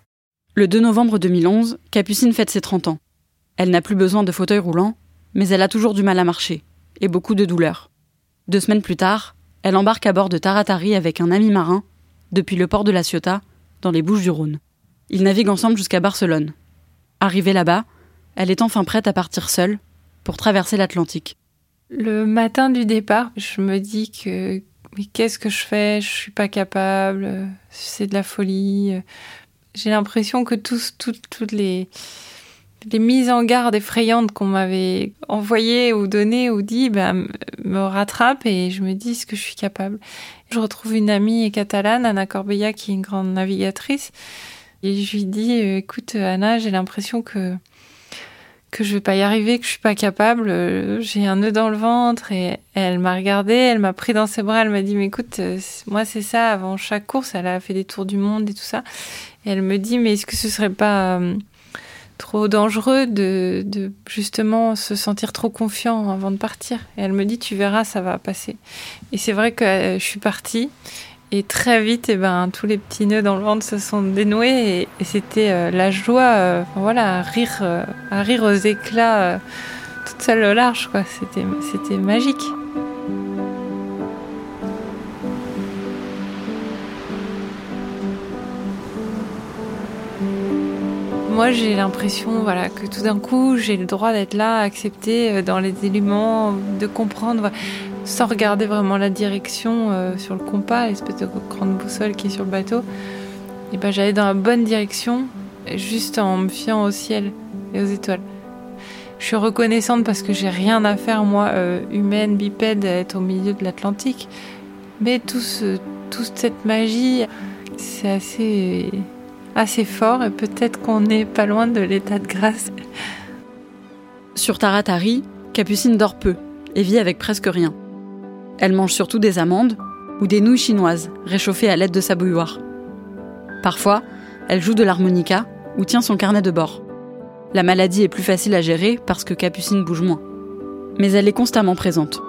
Le 0.56 0.68
2 0.68 0.80
novembre 0.80 1.18
2011, 1.18 1.80
Capucine 1.92 2.34
fête 2.34 2.50
ses 2.50 2.62
30 2.62 2.88
ans. 2.90 2.98
Elle 3.58 3.70
n'a 3.70 3.82
plus 3.82 3.96
besoin 3.96 4.24
de 4.24 4.32
fauteuil 4.32 4.60
roulant, 4.60 4.96
mais 5.34 5.48
elle 5.50 5.62
a 5.62 5.68
toujours 5.68 5.94
du 5.94 6.04
mal 6.04 6.20
à 6.20 6.24
marcher, 6.24 6.64
et 7.00 7.08
beaucoup 7.08 7.36
de 7.36 7.46
douleurs. 7.46 7.91
Deux 8.52 8.60
semaines 8.60 8.82
plus 8.82 8.98
tard, 8.98 9.38
elle 9.64 9.78
embarque 9.78 10.06
à 10.06 10.12
bord 10.12 10.28
de 10.28 10.38
Taratari 10.38 10.94
avec 10.94 11.22
un 11.22 11.32
ami 11.32 11.52
marin, 11.52 11.86
depuis 12.34 12.58
le 12.58 12.68
port 12.68 12.84
de 12.84 12.92
La 12.92 13.02
Ciotat, 13.02 13.40
dans 13.82 13.92
les 13.92 14.02
Bouches 14.02 14.24
du 14.24 14.30
Rhône. 14.30 14.60
Ils 15.10 15.24
naviguent 15.24 15.48
ensemble 15.48 15.78
jusqu'à 15.78 16.02
Barcelone. 16.02 16.52
Arrivée 17.22 17.54
là-bas, 17.54 17.86
elle 18.36 18.52
est 18.52 18.62
enfin 18.62 18.84
prête 18.84 19.08
à 19.08 19.14
partir 19.14 19.50
seule 19.50 19.80
pour 20.26 20.36
traverser 20.36 20.76
l'Atlantique. 20.76 21.38
Le 21.90 22.26
matin 22.26 22.70
du 22.70 22.86
départ, 22.86 23.32
je 23.38 23.62
me 23.62 23.80
dis 23.80 24.12
que 24.12 24.62
qu'est-ce 25.14 25.40
que 25.40 25.48
je 25.48 25.64
fais? 25.64 26.02
Je 26.02 26.10
suis 26.10 26.32
pas 26.32 26.50
capable, 26.50 27.48
c'est 27.70 28.08
de 28.08 28.14
la 28.14 28.24
folie. 28.24 29.02
J'ai 29.76 29.92
l'impression 29.92 30.44
que 30.44 30.56
tous, 30.56 30.98
toutes 30.98 31.54
les, 31.54 31.88
les 32.90 33.00
mises 33.00 33.30
en 33.30 33.44
garde 33.44 33.76
effrayantes 33.76 34.32
qu'on 34.32 34.46
m'avait 34.46 35.14
envoyées 35.28 35.94
ou 35.94 36.08
données 36.08 36.50
ou 36.50 36.62
dit 36.62 36.90
ben, 36.90 37.28
me 37.64 37.80
rattrapent 37.80 38.46
et 38.46 38.72
je 38.72 38.82
me 38.82 38.94
dis 38.94 39.16
ce 39.16 39.26
que 39.26 39.36
je 39.36 39.42
suis 39.42 39.56
capable? 39.56 40.00
Je 40.52 40.60
retrouve 40.60 40.96
une 40.96 41.10
amie 41.10 41.52
catalane, 41.52 42.06
Anna 42.06 42.26
Corbella, 42.26 42.74
qui 42.74 42.92
est 42.92 42.96
une 42.96 43.02
grande 43.02 43.34
navigatrice. 43.34 44.12
Et 44.84 45.02
je 45.02 45.18
lui 45.18 45.26
dis, 45.26 45.54
écoute 45.54 46.16
Anna, 46.16 46.58
j'ai 46.58 46.72
l'impression 46.72 47.22
que 47.22 47.56
que 48.72 48.86
je 48.86 48.94
vais 48.94 49.02
pas 49.02 49.16
y 49.16 49.22
arriver, 49.22 49.60
que 49.60 49.66
je 49.66 49.72
suis 49.72 49.80
pas 49.80 49.96
capable, 49.96 50.50
euh, 50.50 51.02
j'ai 51.02 51.28
un 51.28 51.36
nœud 51.36 51.52
dans 51.52 51.70
le 51.70 51.76
ventre 51.76 52.32
et 52.32 52.58
elle 52.74 53.00
m'a 53.00 53.16
regardé, 53.16 53.54
elle 53.54 53.80
m'a 53.80 53.92
pris 53.92 54.14
dans 54.14 54.28
ses 54.28 54.44
bras, 54.44 54.62
elle 54.62 54.70
m'a 54.70 54.82
dit 54.82 54.96
mais 54.96 55.08
écoute, 55.08 55.40
euh, 55.40 55.60
moi 55.88 56.06
c'est 56.06 56.22
ça 56.22 56.52
avant 56.52 56.78
chaque 56.78 57.06
course, 57.06 57.36
elle 57.36 57.48
a 57.48 57.60
fait 57.60 57.74
des 57.74 57.84
tours 57.84 58.06
du 58.06 58.16
monde 58.18 58.50
et 58.50 58.54
tout 58.54 58.60
ça. 58.62 58.84
Et 59.46 59.50
elle 59.52 59.62
me 59.62 59.78
dit 59.78 60.00
mais 60.00 60.14
est-ce 60.14 60.26
que 60.26 60.38
ce 60.38 60.48
serait 60.48 60.70
pas 60.70 61.20
euh, 61.20 61.36
trop 62.22 62.48
dangereux 62.48 63.08
de, 63.08 63.92
justement 64.08 64.76
se 64.76 64.96
sentir 64.96 65.34
trop 65.34 65.50
confiant 65.50 66.12
avant 66.12 66.30
de 66.30 66.38
partir 66.38 66.78
Et 66.96 67.02
elle 67.02 67.14
me 67.14 67.26
dit 67.26 67.40
tu 67.40 67.56
verras, 67.56 67.84
ça 67.84 68.00
va 68.00 68.20
passer. 68.20 68.58
Et 69.12 69.18
c'est 69.18 69.32
vrai 69.32 69.52
que 69.52 69.66
je 69.98 70.04
suis 70.04 70.20
partie 70.20 70.70
et 71.34 71.44
très 71.44 71.82
vite, 71.82 72.10
eh 72.10 72.18
ben, 72.18 72.50
tous 72.52 72.68
les 72.68 72.78
petits 72.78 73.06
nœuds 73.06 73.22
dans 73.22 73.38
le 73.38 73.44
ventre 73.44 73.66
se 73.66 73.78
sont 73.78 74.02
dénoués 74.02 74.88
et, 75.00 75.04
c'était 75.04 75.50
euh, 75.50 75.72
la 75.72 75.90
joie, 75.90 76.36
euh, 76.36 76.64
voilà, 76.76 77.20
à 77.20 77.22
rire, 77.22 77.60
euh, 77.62 77.86
rire 78.12 78.44
aux 78.44 78.52
éclats, 78.52 79.40
toute 80.06 80.22
seule 80.22 80.44
au 80.44 80.54
large, 80.54 80.90
quoi. 80.92 81.04
C'était 81.06 81.98
magique. 81.98 82.44
Moi, 91.34 91.52
j'ai 91.52 91.76
l'impression, 91.76 92.44
voilà, 92.44 92.70
que 92.70 92.86
tout 92.86 93.02
d'un 93.02 93.18
coup, 93.18 93.58
j'ai 93.58 93.78
le 93.78 93.86
droit 93.86 94.12
d'être 94.12 94.34
là, 94.34 94.60
accepté 94.60 95.42
dans 95.42 95.60
les 95.60 95.74
éléments, 95.84 96.54
de 96.80 96.88
comprendre 96.88 97.52
sans 98.04 98.26
regarder 98.26 98.66
vraiment 98.66 98.98
la 98.98 99.10
direction 99.10 99.92
euh, 99.92 100.18
sur 100.18 100.36
le 100.36 100.42
compas, 100.42 100.88
l'espèce 100.88 101.16
de 101.18 101.28
grande 101.50 101.78
boussole 101.78 102.16
qui 102.16 102.28
est 102.28 102.30
sur 102.32 102.44
le 102.44 102.50
bateau, 102.50 102.82
et 103.72 103.78
ben 103.78 103.92
j'allais 103.92 104.14
dans 104.14 104.26
la 104.26 104.34
bonne 104.34 104.64
direction, 104.64 105.24
juste 105.76 106.18
en 106.18 106.38
me 106.38 106.50
fiant 106.50 106.84
au 106.84 106.92
ciel 106.92 107.32
et 107.74 107.82
aux 107.82 107.86
étoiles. 107.86 108.22
Je 109.20 109.26
suis 109.28 109.36
reconnaissante 109.36 110.04
parce 110.04 110.24
que 110.24 110.34
j'ai 110.34 110.50
rien 110.50 110.84
à 110.84 110.98
faire, 110.98 111.24
moi, 111.24 111.50
euh, 111.54 111.82
humaine, 111.92 112.36
bipède, 112.36 112.84
à 112.86 112.90
être 112.98 113.16
au 113.16 113.22
milieu 113.22 113.54
de 113.54 113.64
l'Atlantique. 113.64 114.28
Mais 115.00 115.20
tout 115.20 115.40
toute 116.10 116.32
cette 116.36 116.66
magie, 116.66 117.26
c'est 117.78 118.10
assez, 118.10 118.90
assez 119.56 119.86
fort 119.86 120.24
et 120.24 120.30
peut-être 120.30 120.82
qu'on 120.82 121.02
n'est 121.02 121.26
pas 121.26 121.46
loin 121.46 121.68
de 121.68 121.82
l'état 121.82 122.20
de 122.20 122.28
grâce. 122.28 122.72
Sur 124.36 124.58
Taratari, 124.58 125.24
Capucine 125.54 125.98
dort 125.98 126.16
peu 126.16 126.36
et 126.76 126.84
vit 126.84 127.00
avec 127.00 127.18
presque 127.18 127.48
rien. 127.48 127.74
Elle 128.60 128.74
mange 128.74 128.94
surtout 128.94 129.20
des 129.20 129.40
amandes 129.40 129.78
ou 130.22 130.28
des 130.28 130.42
nouilles 130.42 130.58
chinoises 130.58 131.10
réchauffées 131.26 131.70
à 131.70 131.76
l'aide 131.76 131.92
de 131.92 132.02
sa 132.02 132.16
bouilloire. 132.16 132.60
Parfois, 133.64 134.04
elle 134.48 134.62
joue 134.62 134.74
de 134.74 134.84
l'harmonica 134.84 135.46
ou 135.78 135.86
tient 135.86 136.02
son 136.02 136.18
carnet 136.18 136.42
de 136.42 136.52
bord. 136.52 136.82
La 137.54 137.64
maladie 137.64 138.04
est 138.04 138.08
plus 138.08 138.24
facile 138.24 138.56
à 138.56 138.62
gérer 138.62 139.00
parce 139.06 139.24
que 139.24 139.34
Capucine 139.34 139.84
bouge 139.84 140.02
moins. 140.02 140.22
Mais 141.00 141.12
elle 141.12 141.28
est 141.28 141.34
constamment 141.34 141.76
présente. 141.76 142.22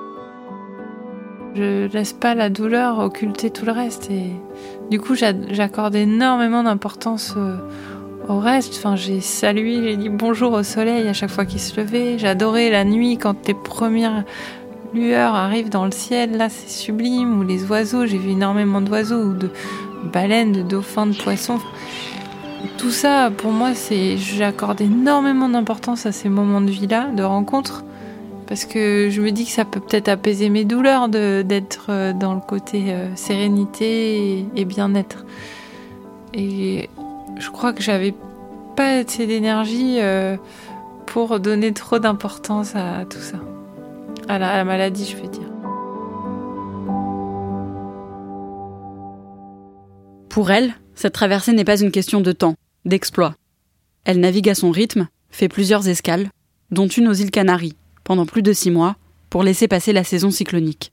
Je 1.55 1.93
laisse 1.93 2.13
pas 2.13 2.35
la 2.35 2.49
douleur 2.49 2.99
occulter 2.99 3.51
tout 3.51 3.67
le 3.67 3.73
reste 3.73 4.11
et 4.11 4.31
du 4.91 4.99
coup 4.99 5.15
j'accorde 5.15 5.95
énormément 5.95 6.63
d'importance 6.63 7.37
au 8.29 8.39
reste. 8.39 8.75
Enfin, 8.79 8.97
j'ai 8.97 9.21
salué, 9.21 9.83
j'ai 9.83 9.97
dit 9.97 10.09
bonjour 10.09 10.53
au 10.53 10.63
soleil 10.63 11.07
à 11.09 11.13
chaque 11.13 11.31
fois 11.31 11.45
qu'il 11.45 11.61
se 11.61 11.79
levait. 11.79 12.19
J'adorais 12.19 12.71
la 12.71 12.85
nuit 12.85 13.19
quand 13.19 13.47
les 13.47 13.55
premières 13.55 14.25
lueur 14.95 15.35
arrive 15.35 15.69
dans 15.69 15.85
le 15.85 15.91
ciel, 15.91 16.37
là 16.37 16.49
c'est 16.49 16.69
sublime, 16.69 17.39
ou 17.39 17.43
les 17.43 17.65
oiseaux, 17.65 18.07
j'ai 18.07 18.19
vu 18.19 18.31
énormément 18.31 18.81
d'oiseaux, 18.81 19.23
ou 19.23 19.35
de 19.35 19.51
baleines, 20.13 20.53
de 20.53 20.63
dauphins, 20.63 21.07
de 21.07 21.17
poissons. 21.17 21.61
Tout 22.79 22.91
ça, 22.91 23.31
pour 23.31 23.53
moi, 23.53 23.75
c'est, 23.75 24.17
j'accorde 24.17 24.81
énormément 24.81 25.49
d'importance 25.49 26.07
à 26.07 26.13
ces 26.13 26.29
moments 26.29 26.61
de 26.61 26.71
vie-là, 26.71 27.09
de 27.09 27.23
rencontre, 27.23 27.85
parce 28.53 28.67
que 28.67 29.09
je 29.09 29.23
me 29.23 29.31
dis 29.31 29.47
que 29.47 29.51
ça 29.51 29.65
peut 29.65 29.81
peut-être 29.81 30.09
apaiser 30.09 30.51
mes 30.51 30.67
douleurs 30.67 31.09
d'être 31.09 31.87
euh, 31.89 32.13
dans 32.13 32.35
le 32.35 32.41
côté 32.43 32.93
euh, 32.93 33.09
sérénité 33.17 34.45
et, 34.55 34.65
bien-être. 34.67 35.25
Et 36.35 36.91
je 37.39 37.49
crois 37.49 37.73
que 37.73 37.83
j'avais 37.83 38.13
pas 38.77 38.99
assez 38.99 39.27
d'énergie 39.27 40.01
euh, 40.01 40.37
pour 41.07 41.41
donner 41.41 41.73
trop 41.73 41.99
d'importance 41.99 42.77
à 42.77 43.07
tout 43.09 43.21
ça 43.21 43.39
à 44.29 44.39
la, 44.39 44.65
maladie, 44.65 45.07
je 45.11 45.17
veux 45.17 45.29
dire. 45.29 45.49
Pour 50.29 50.51
elle, 50.51 50.75
cette 50.95 51.15
traversée 51.15 51.55
n'est 51.55 51.65
pas 51.65 51.81
une 51.81 51.91
question 51.91 52.21
de 52.21 52.33
temps, 52.33 52.57
d'exploit. 52.85 53.35
Elle 54.05 54.21
navigue 54.21 54.51
à 54.51 54.55
son 54.55 54.71
rythme, 54.71 55.09
fait 55.31 55.49
plusieurs 55.49 55.89
escales, 55.89 56.29
dont 56.71 56.87
une 56.87 57.09
aux 57.09 57.15
îles 57.15 57.31
Canaries, 57.31 57.77
pendant 58.05 58.27
plus 58.27 58.43
de 58.43 58.53
six 58.53 58.71
mois, 58.71 58.97
pour 59.31 59.43
laisser 59.43 59.69
passer 59.69 59.93
la 59.93 60.05
saison 60.05 60.31
cyclonique. 60.31 60.93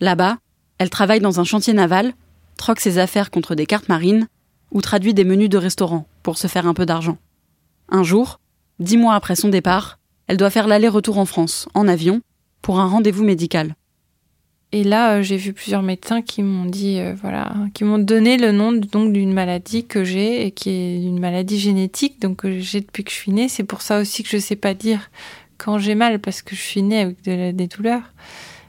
Là-bas, 0.00 0.38
elle 0.78 0.90
travaille 0.90 1.20
dans 1.20 1.40
un 1.40 1.44
chantier 1.44 1.72
naval, 1.72 2.14
troque 2.56 2.80
ses 2.80 2.98
affaires 2.98 3.30
contre 3.30 3.54
des 3.54 3.66
cartes 3.66 3.88
marines, 3.88 4.28
ou 4.72 4.80
traduit 4.80 5.14
des 5.14 5.24
menus 5.24 5.48
de 5.48 5.58
restaurant 5.58 6.06
pour 6.22 6.38
se 6.38 6.46
faire 6.46 6.66
un 6.66 6.74
peu 6.74 6.86
d'argent. 6.86 7.18
Un 7.88 8.02
jour, 8.02 8.40
dix 8.78 8.96
mois 8.96 9.14
après 9.14 9.36
son 9.36 9.48
départ, 9.48 9.98
elle 10.26 10.36
doit 10.36 10.50
faire 10.50 10.66
l'aller-retour 10.66 11.18
en 11.18 11.24
France, 11.24 11.68
en 11.74 11.86
avion, 11.86 12.20
pour 12.62 12.80
un 12.80 12.86
rendez-vous 12.86 13.24
médical. 13.24 13.74
Et 14.72 14.82
là, 14.82 15.14
euh, 15.14 15.22
j'ai 15.22 15.36
vu 15.36 15.52
plusieurs 15.52 15.82
médecins 15.82 16.22
qui 16.22 16.42
m'ont 16.42 16.64
dit, 16.64 16.98
euh, 16.98 17.14
voilà, 17.20 17.54
qui 17.72 17.84
m'ont 17.84 17.98
donné 17.98 18.36
le 18.36 18.50
nom 18.50 18.72
donc 18.72 19.12
d'une 19.12 19.32
maladie 19.32 19.86
que 19.86 20.02
j'ai 20.02 20.44
et 20.44 20.50
qui 20.50 20.70
est 20.70 20.96
une 21.02 21.20
maladie 21.20 21.58
génétique, 21.58 22.20
donc 22.20 22.38
que 22.38 22.58
j'ai 22.58 22.80
depuis 22.80 23.04
que 23.04 23.10
je 23.10 23.16
suis 23.16 23.32
née. 23.32 23.48
C'est 23.48 23.64
pour 23.64 23.80
ça 23.80 24.00
aussi 24.00 24.24
que 24.24 24.28
je 24.28 24.38
sais 24.38 24.56
pas 24.56 24.74
dire 24.74 25.08
quand 25.58 25.78
j'ai 25.78 25.94
mal 25.94 26.18
parce 26.18 26.42
que 26.42 26.54
je 26.54 26.60
suis 26.60 26.82
née 26.82 27.00
avec 27.00 27.22
des 27.22 27.66
douleurs. 27.66 28.12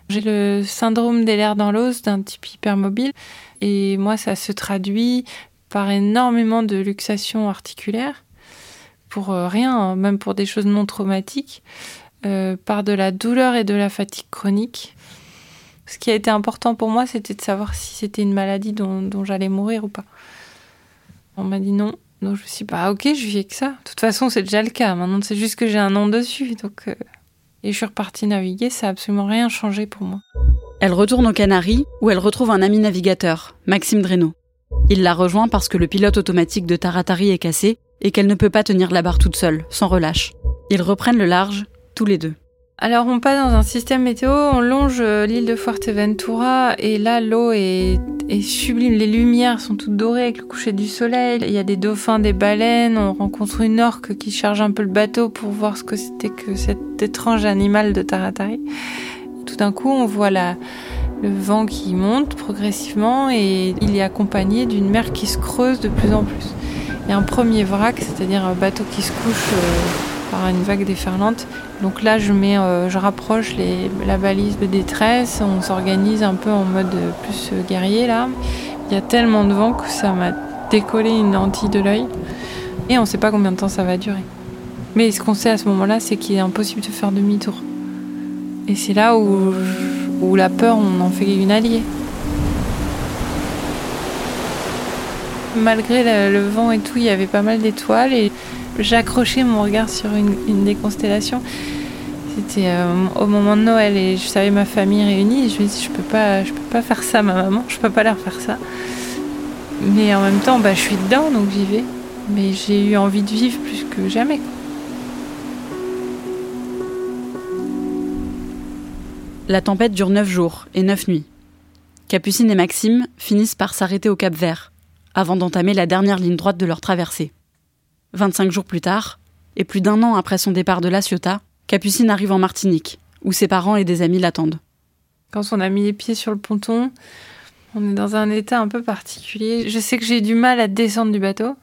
J'ai 0.09 0.21
le 0.21 0.63
syndrome 0.65 1.25
des 1.25 1.35
lèvres 1.35 1.55
dans 1.55 1.71
l'os 1.71 2.01
d'un 2.01 2.21
type 2.21 2.45
hypermobile 2.45 3.11
et 3.59 3.97
moi 3.97 4.15
ça 4.15 4.35
se 4.35 4.51
traduit 4.53 5.25
par 5.69 5.89
énormément 5.89 6.63
de 6.63 6.77
luxation 6.77 7.49
articulaire 7.49 8.23
pour 9.09 9.31
euh, 9.31 9.47
rien, 9.47 9.75
hein, 9.75 9.95
même 9.95 10.17
pour 10.17 10.33
des 10.33 10.45
choses 10.45 10.65
non 10.65 10.85
traumatiques, 10.85 11.63
euh, 12.25 12.55
par 12.65 12.83
de 12.83 12.93
la 12.93 13.11
douleur 13.11 13.55
et 13.55 13.63
de 13.63 13.73
la 13.73 13.89
fatigue 13.89 14.27
chronique. 14.31 14.95
Ce 15.85 15.97
qui 15.97 16.11
a 16.11 16.15
été 16.15 16.29
important 16.29 16.75
pour 16.75 16.89
moi, 16.89 17.05
c'était 17.05 17.33
de 17.33 17.41
savoir 17.41 17.73
si 17.73 17.95
c'était 17.95 18.21
une 18.21 18.33
maladie 18.33 18.73
dont, 18.73 19.23
j'allais 19.23 19.49
mourir 19.49 19.85
ou 19.85 19.87
pas. 19.87 20.03
On 21.37 21.43
m'a 21.43 21.59
dit 21.59 21.71
non. 21.71 21.93
Donc 22.21 22.35
je 22.35 22.41
me 22.41 22.47
suis 22.47 22.65
dit, 22.65 22.71
bah 22.71 22.91
ok, 22.91 23.03
je 23.03 23.25
vis 23.25 23.35
avec 23.37 23.53
ça. 23.53 23.69
De 23.69 23.89
toute 23.89 23.99
façon, 23.99 24.29
c'est 24.29 24.41
déjà 24.41 24.61
le 24.63 24.69
cas. 24.69 24.95
Maintenant, 24.95 25.19
c'est 25.21 25.35
juste 25.35 25.55
que 25.55 25.67
j'ai 25.67 25.77
un 25.77 25.89
nom 25.89 26.07
dessus. 26.07 26.55
Donc, 26.55 26.83
euh, 26.87 26.95
Et 27.63 27.71
je 27.71 27.77
suis 27.77 27.85
repartie 27.85 28.27
naviguer, 28.27 28.69
ça 28.69 28.87
n'a 28.87 28.91
absolument 28.91 29.25
rien 29.25 29.49
changé 29.49 29.85
pour 29.85 30.03
moi. 30.03 30.19
Elle 30.79 30.93
retourne 30.93 31.27
aux 31.27 31.33
Canaries, 31.33 31.85
où 32.01 32.09
elle 32.09 32.19
retrouve 32.19 32.51
un 32.51 32.61
ami 32.61 32.79
navigateur, 32.79 33.55
Maxime 33.65 34.01
Dreno. 34.01 34.33
Il 34.89 35.03
la 35.03 35.13
rejoint 35.13 35.47
parce 35.47 35.67
que 35.67 35.77
le 35.77 35.87
pilote 35.87 36.17
automatique 36.17 36.65
de 36.65 36.75
Taratari 36.75 37.31
est 37.31 37.37
cassé 37.37 37.77
et 38.01 38.11
qu'elle 38.11 38.27
ne 38.27 38.35
peut 38.35 38.49
pas 38.49 38.63
tenir 38.63 38.91
la 38.91 39.01
barre 39.01 39.17
toute 39.17 39.35
seule, 39.35 39.65
sans 39.69 39.87
relâche. 39.87 40.33
Ils 40.69 40.81
reprennent 40.81 41.17
le 41.17 41.25
large, 41.25 41.65
tous 41.95 42.05
les 42.05 42.17
deux. 42.17 42.33
Alors 42.77 43.07
on 43.07 43.19
passe 43.19 43.43
dans 43.43 43.55
un 43.55 43.63
système 43.63 44.03
météo, 44.03 44.29
on 44.29 44.61
longe 44.61 44.99
euh, 44.99 45.25
l'île 45.25 45.47
de 45.47 45.55
Fuerteventura 45.55 46.75
et 46.77 46.99
là 46.99 47.21
l'eau 47.21 47.51
est, 47.51 47.99
sublime, 48.41 48.93
les 48.93 49.07
lumières 49.07 49.59
sont 49.59 49.75
toutes 49.75 49.95
dorées 49.95 50.23
avec 50.23 50.39
le 50.39 50.43
coucher 50.43 50.73
du 50.73 50.87
soleil, 50.87 51.39
il 51.41 51.51
y 51.51 51.57
a 51.57 51.63
des 51.63 51.77
dauphins, 51.77 52.19
des 52.19 52.33
baleines, 52.33 52.97
on 52.97 53.13
rencontre 53.13 53.61
une 53.61 53.79
orque 53.79 54.17
qui 54.17 54.31
charge 54.31 54.61
un 54.61 54.71
peu 54.71 54.83
le 54.83 54.89
bateau 54.89 55.29
pour 55.29 55.49
voir 55.49 55.77
ce 55.77 55.83
que 55.83 55.95
c'était 55.95 56.29
que 56.29 56.55
cet 56.55 57.01
étrange 57.01 57.45
animal 57.45 57.93
de 57.93 58.01
Taratari. 58.01 58.59
Tout 59.45 59.55
d'un 59.55 59.71
coup 59.71 59.89
on 59.89 60.05
voit 60.05 60.29
le 60.29 60.55
vent 61.23 61.65
qui 61.65 61.93
monte 61.93 62.35
progressivement 62.35 63.29
et 63.29 63.73
il 63.81 63.95
est 63.95 64.01
accompagné 64.01 64.65
d'une 64.65 64.89
mer 64.89 65.13
qui 65.13 65.25
se 65.25 65.37
creuse 65.37 65.79
de 65.79 65.89
plus 65.89 66.13
en 66.13 66.23
plus. 66.23 66.53
Il 67.05 67.11
y 67.11 67.13
a 67.13 67.17
un 67.17 67.23
premier 67.23 67.63
vrac, 67.63 67.95
c'est-à-dire 67.97 68.43
un 68.43 68.53
bateau 68.53 68.83
qui 68.91 69.01
se 69.01 69.11
couche 69.13 69.53
euh, 69.53 70.06
par 70.31 70.47
une 70.49 70.61
vague 70.63 70.85
déferlante. 70.85 71.47
Donc 71.81 72.03
là, 72.03 72.19
je, 72.19 72.33
mets, 72.33 72.57
euh, 72.57 72.89
je 72.89 72.97
rapproche 72.97 73.55
la 74.05 74.17
balise 74.17 74.57
de 74.59 74.65
détresse, 74.65 75.41
on 75.41 75.61
s'organise 75.61 76.23
un 76.23 76.35
peu 76.35 76.51
en 76.51 76.63
mode 76.63 76.95
plus 77.23 77.51
guerrier 77.67 78.07
là. 78.07 78.27
Il 78.89 78.93
y 78.93 78.97
a 78.97 79.01
tellement 79.01 79.43
de 79.43 79.53
vent 79.53 79.73
que 79.73 79.89
ça 79.89 80.11
m'a 80.13 80.31
décollé 80.69 81.09
une 81.09 81.33
lentille 81.33 81.69
de 81.69 81.79
l'œil 81.79 82.05
et 82.89 82.97
on 82.97 83.01
ne 83.01 83.05
sait 83.05 83.17
pas 83.17 83.31
combien 83.31 83.51
de 83.51 83.57
temps 83.57 83.69
ça 83.69 83.83
va 83.83 83.97
durer. 83.97 84.23
Mais 84.95 85.11
ce 85.11 85.21
qu'on 85.21 85.33
sait 85.33 85.49
à 85.49 85.57
ce 85.57 85.65
moment-là, 85.65 85.99
c'est 85.99 86.15
qu'il 86.15 86.35
est 86.35 86.39
impossible 86.39 86.81
de 86.81 86.87
faire 86.87 87.11
demi-tour. 87.11 87.53
Et 88.67 88.75
c'est 88.75 88.93
là 88.93 89.17
où, 89.17 89.53
où 90.21 90.35
la 90.35 90.49
peur, 90.49 90.77
on 90.77 91.01
en 91.01 91.09
fait 91.09 91.35
une 91.35 91.51
alliée. 91.51 91.83
Malgré 95.55 96.29
le, 96.31 96.39
vent 96.39 96.71
et 96.71 96.79
tout, 96.79 96.97
il 96.97 97.03
y 97.03 97.09
avait 97.09 97.27
pas 97.27 97.41
mal 97.41 97.59
d'étoiles 97.59 98.13
et 98.13 98.31
j'accrochais 98.79 99.43
mon 99.43 99.61
regard 99.61 99.89
sur 99.89 100.09
une, 100.13 100.63
des 100.63 100.75
constellations. 100.75 101.41
C'était 102.35 102.67
euh, 102.67 102.93
au 103.19 103.25
moment 103.25 103.57
de 103.57 103.63
Noël 103.63 103.97
et 103.97 104.17
je 104.17 104.27
savais 104.27 104.51
ma 104.51 104.65
famille 104.65 105.03
réunie. 105.03 105.49
je 105.49 105.61
me 105.61 105.67
dis, 105.67 105.83
je 105.83 105.89
peux 105.89 106.03
pas, 106.03 106.43
peux 106.43 106.71
pas 106.71 106.81
faire 106.81 107.03
ça, 107.03 107.23
ma 107.23 107.33
maman. 107.33 107.63
Je 107.67 107.77
peux 107.77 107.89
pas 107.89 108.03
leur 108.03 108.17
faire 108.17 108.39
ça. 108.39 108.57
Mais 109.81 110.13
en 110.13 110.21
même 110.21 110.39
temps, 110.39 110.59
bah, 110.59 110.73
je 110.73 110.79
suis 110.79 110.95
dedans, 110.95 111.31
donc 111.31 111.49
j'y 111.51 111.65
vais. 111.65 111.83
Mais 112.29 112.53
j'ai 112.53 112.85
eu 112.85 112.97
envie 112.97 113.21
de 113.21 113.29
vivre 113.29 113.57
plus 113.59 113.85
que 113.85 114.09
jamais. 114.09 114.39
La 119.47 119.61
tempête 119.61 119.93
dure 119.93 120.09
neuf 120.09 120.27
jours 120.27 120.67
et 120.73 120.83
neuf 120.83 121.07
nuits. 121.07 121.23
Capucine 122.09 122.51
et 122.51 122.55
Maxime 122.55 123.07
finissent 123.17 123.55
par 123.55 123.73
s'arrêter 123.73 124.09
au 124.09 124.15
Cap 124.15 124.35
Vert, 124.35 124.71
avant 125.13 125.37
d'entamer 125.37 125.73
la 125.73 125.85
dernière 125.85 126.19
ligne 126.19 126.35
droite 126.35 126.57
de 126.57 126.65
leur 126.65 126.81
traversée. 126.81 127.31
25 128.17 128.51
jours 128.51 128.65
plus 128.65 128.81
tard, 128.81 129.19
et 129.55 129.63
plus 129.63 129.81
d'un 129.81 130.03
an 130.03 130.15
après 130.15 130.37
son 130.37 130.51
départ 130.51 130.81
de 130.81 130.89
La 130.89 131.01
Ciotat, 131.01 131.41
Capucine 131.67 132.09
arrive 132.09 132.31
en 132.31 132.39
Martinique, 132.39 132.99
où 133.23 133.31
ses 133.31 133.47
parents 133.47 133.75
et 133.75 133.85
des 133.85 134.01
amis 134.01 134.19
l'attendent. 134.19 134.59
Quand 135.31 135.43
on 135.51 135.59
a 135.59 135.69
mis 135.69 135.83
les 135.83 135.93
pieds 135.93 136.15
sur 136.15 136.31
le 136.31 136.37
ponton, 136.37 136.91
on 137.75 137.91
est 137.91 137.93
dans 137.93 138.15
un 138.15 138.29
état 138.29 138.59
un 138.59 138.67
peu 138.67 138.81
particulier. 138.81 139.69
Je 139.69 139.79
sais 139.79 139.97
que 139.97 140.05
j'ai 140.05 140.21
du 140.21 140.35
mal 140.35 140.59
à 140.59 140.67
descendre 140.67 141.11
du 141.11 141.19
bateau. 141.19 141.55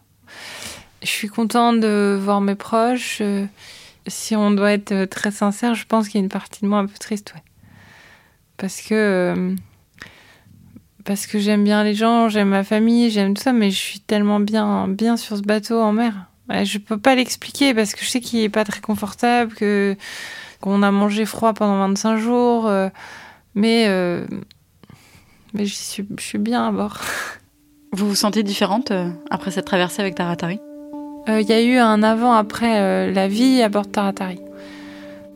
Je 1.03 1.09
suis 1.09 1.29
contente 1.29 1.81
de 1.81 2.19
voir 2.21 2.41
mes 2.41 2.55
proches. 2.55 3.23
Si 4.07 4.37
on 4.37 4.51
doit 4.51 4.73
être 4.73 5.07
très 5.07 5.31
sincère, 5.31 5.75
je 5.75 5.87
pense 5.87 6.09
qu'il 6.09 6.21
y 6.21 6.23
a 6.23 6.25
une 6.25 6.31
partie 6.31 6.63
de 6.63 6.69
moi 6.69 6.79
un 6.79 6.87
peu 6.87 6.99
triste, 6.99 7.33
ouais. 7.35 7.43
Parce 8.57 8.81
que 8.83 8.95
euh, 8.95 9.55
parce 11.05 11.27
que 11.27 11.39
j'aime 11.39 11.65
bien 11.65 11.85
les 11.85 11.95
gens, 11.95 12.29
j'aime 12.29 12.49
ma 12.49 12.65
famille, 12.65 13.11
j'aime 13.11 13.35
tout 13.35 13.43
ça, 13.43 13.53
mais 13.53 13.71
je 13.71 13.77
suis 13.77 14.01
tellement 14.01 14.41
bien, 14.41 14.89
bien 14.89 15.17
sur 15.17 15.37
ce 15.37 15.43
bateau 15.43 15.81
en 15.81 15.93
mer. 15.93 16.15
Je 16.51 16.79
peux 16.79 16.99
pas 16.99 17.15
l'expliquer 17.15 17.73
parce 17.75 17.95
que 17.95 18.05
je 18.05 18.11
sais 18.11 18.21
qu'il 18.21 18.41
est 18.41 18.49
pas 18.49 18.65
très 18.65 18.81
confortable, 18.81 19.55
que 19.55 19.97
qu'on 20.61 20.83
a 20.83 20.91
mangé 20.91 21.27
froid 21.27 21.53
pendant 21.53 21.79
25 21.79 22.17
jours, 22.17 22.67
euh, 22.67 22.89
mais 23.55 23.85
euh, 23.89 24.27
mais 25.53 25.67
je 25.67 25.75
suis, 25.75 26.07
je 26.19 26.23
suis 26.23 26.39
bien 26.39 26.67
à 26.69 26.73
bord. 26.73 27.01
Vous 27.93 28.09
vous 28.09 28.15
sentez 28.15 28.43
différente 28.43 28.91
euh, 28.91 29.09
après 29.31 29.51
cette 29.51 29.67
traversée 29.67 30.01
avec 30.01 30.15
Taratari? 30.15 30.59
Il 31.27 31.47
y 31.49 31.53
a 31.55 31.63
eu 31.63 31.79
un 31.79 32.03
avant-après 32.03 33.11
la 33.11 33.29
vie 33.29 33.63
à 33.63 33.71
bord 33.71 33.87
de 33.87 33.91
Taratari. 33.91 34.41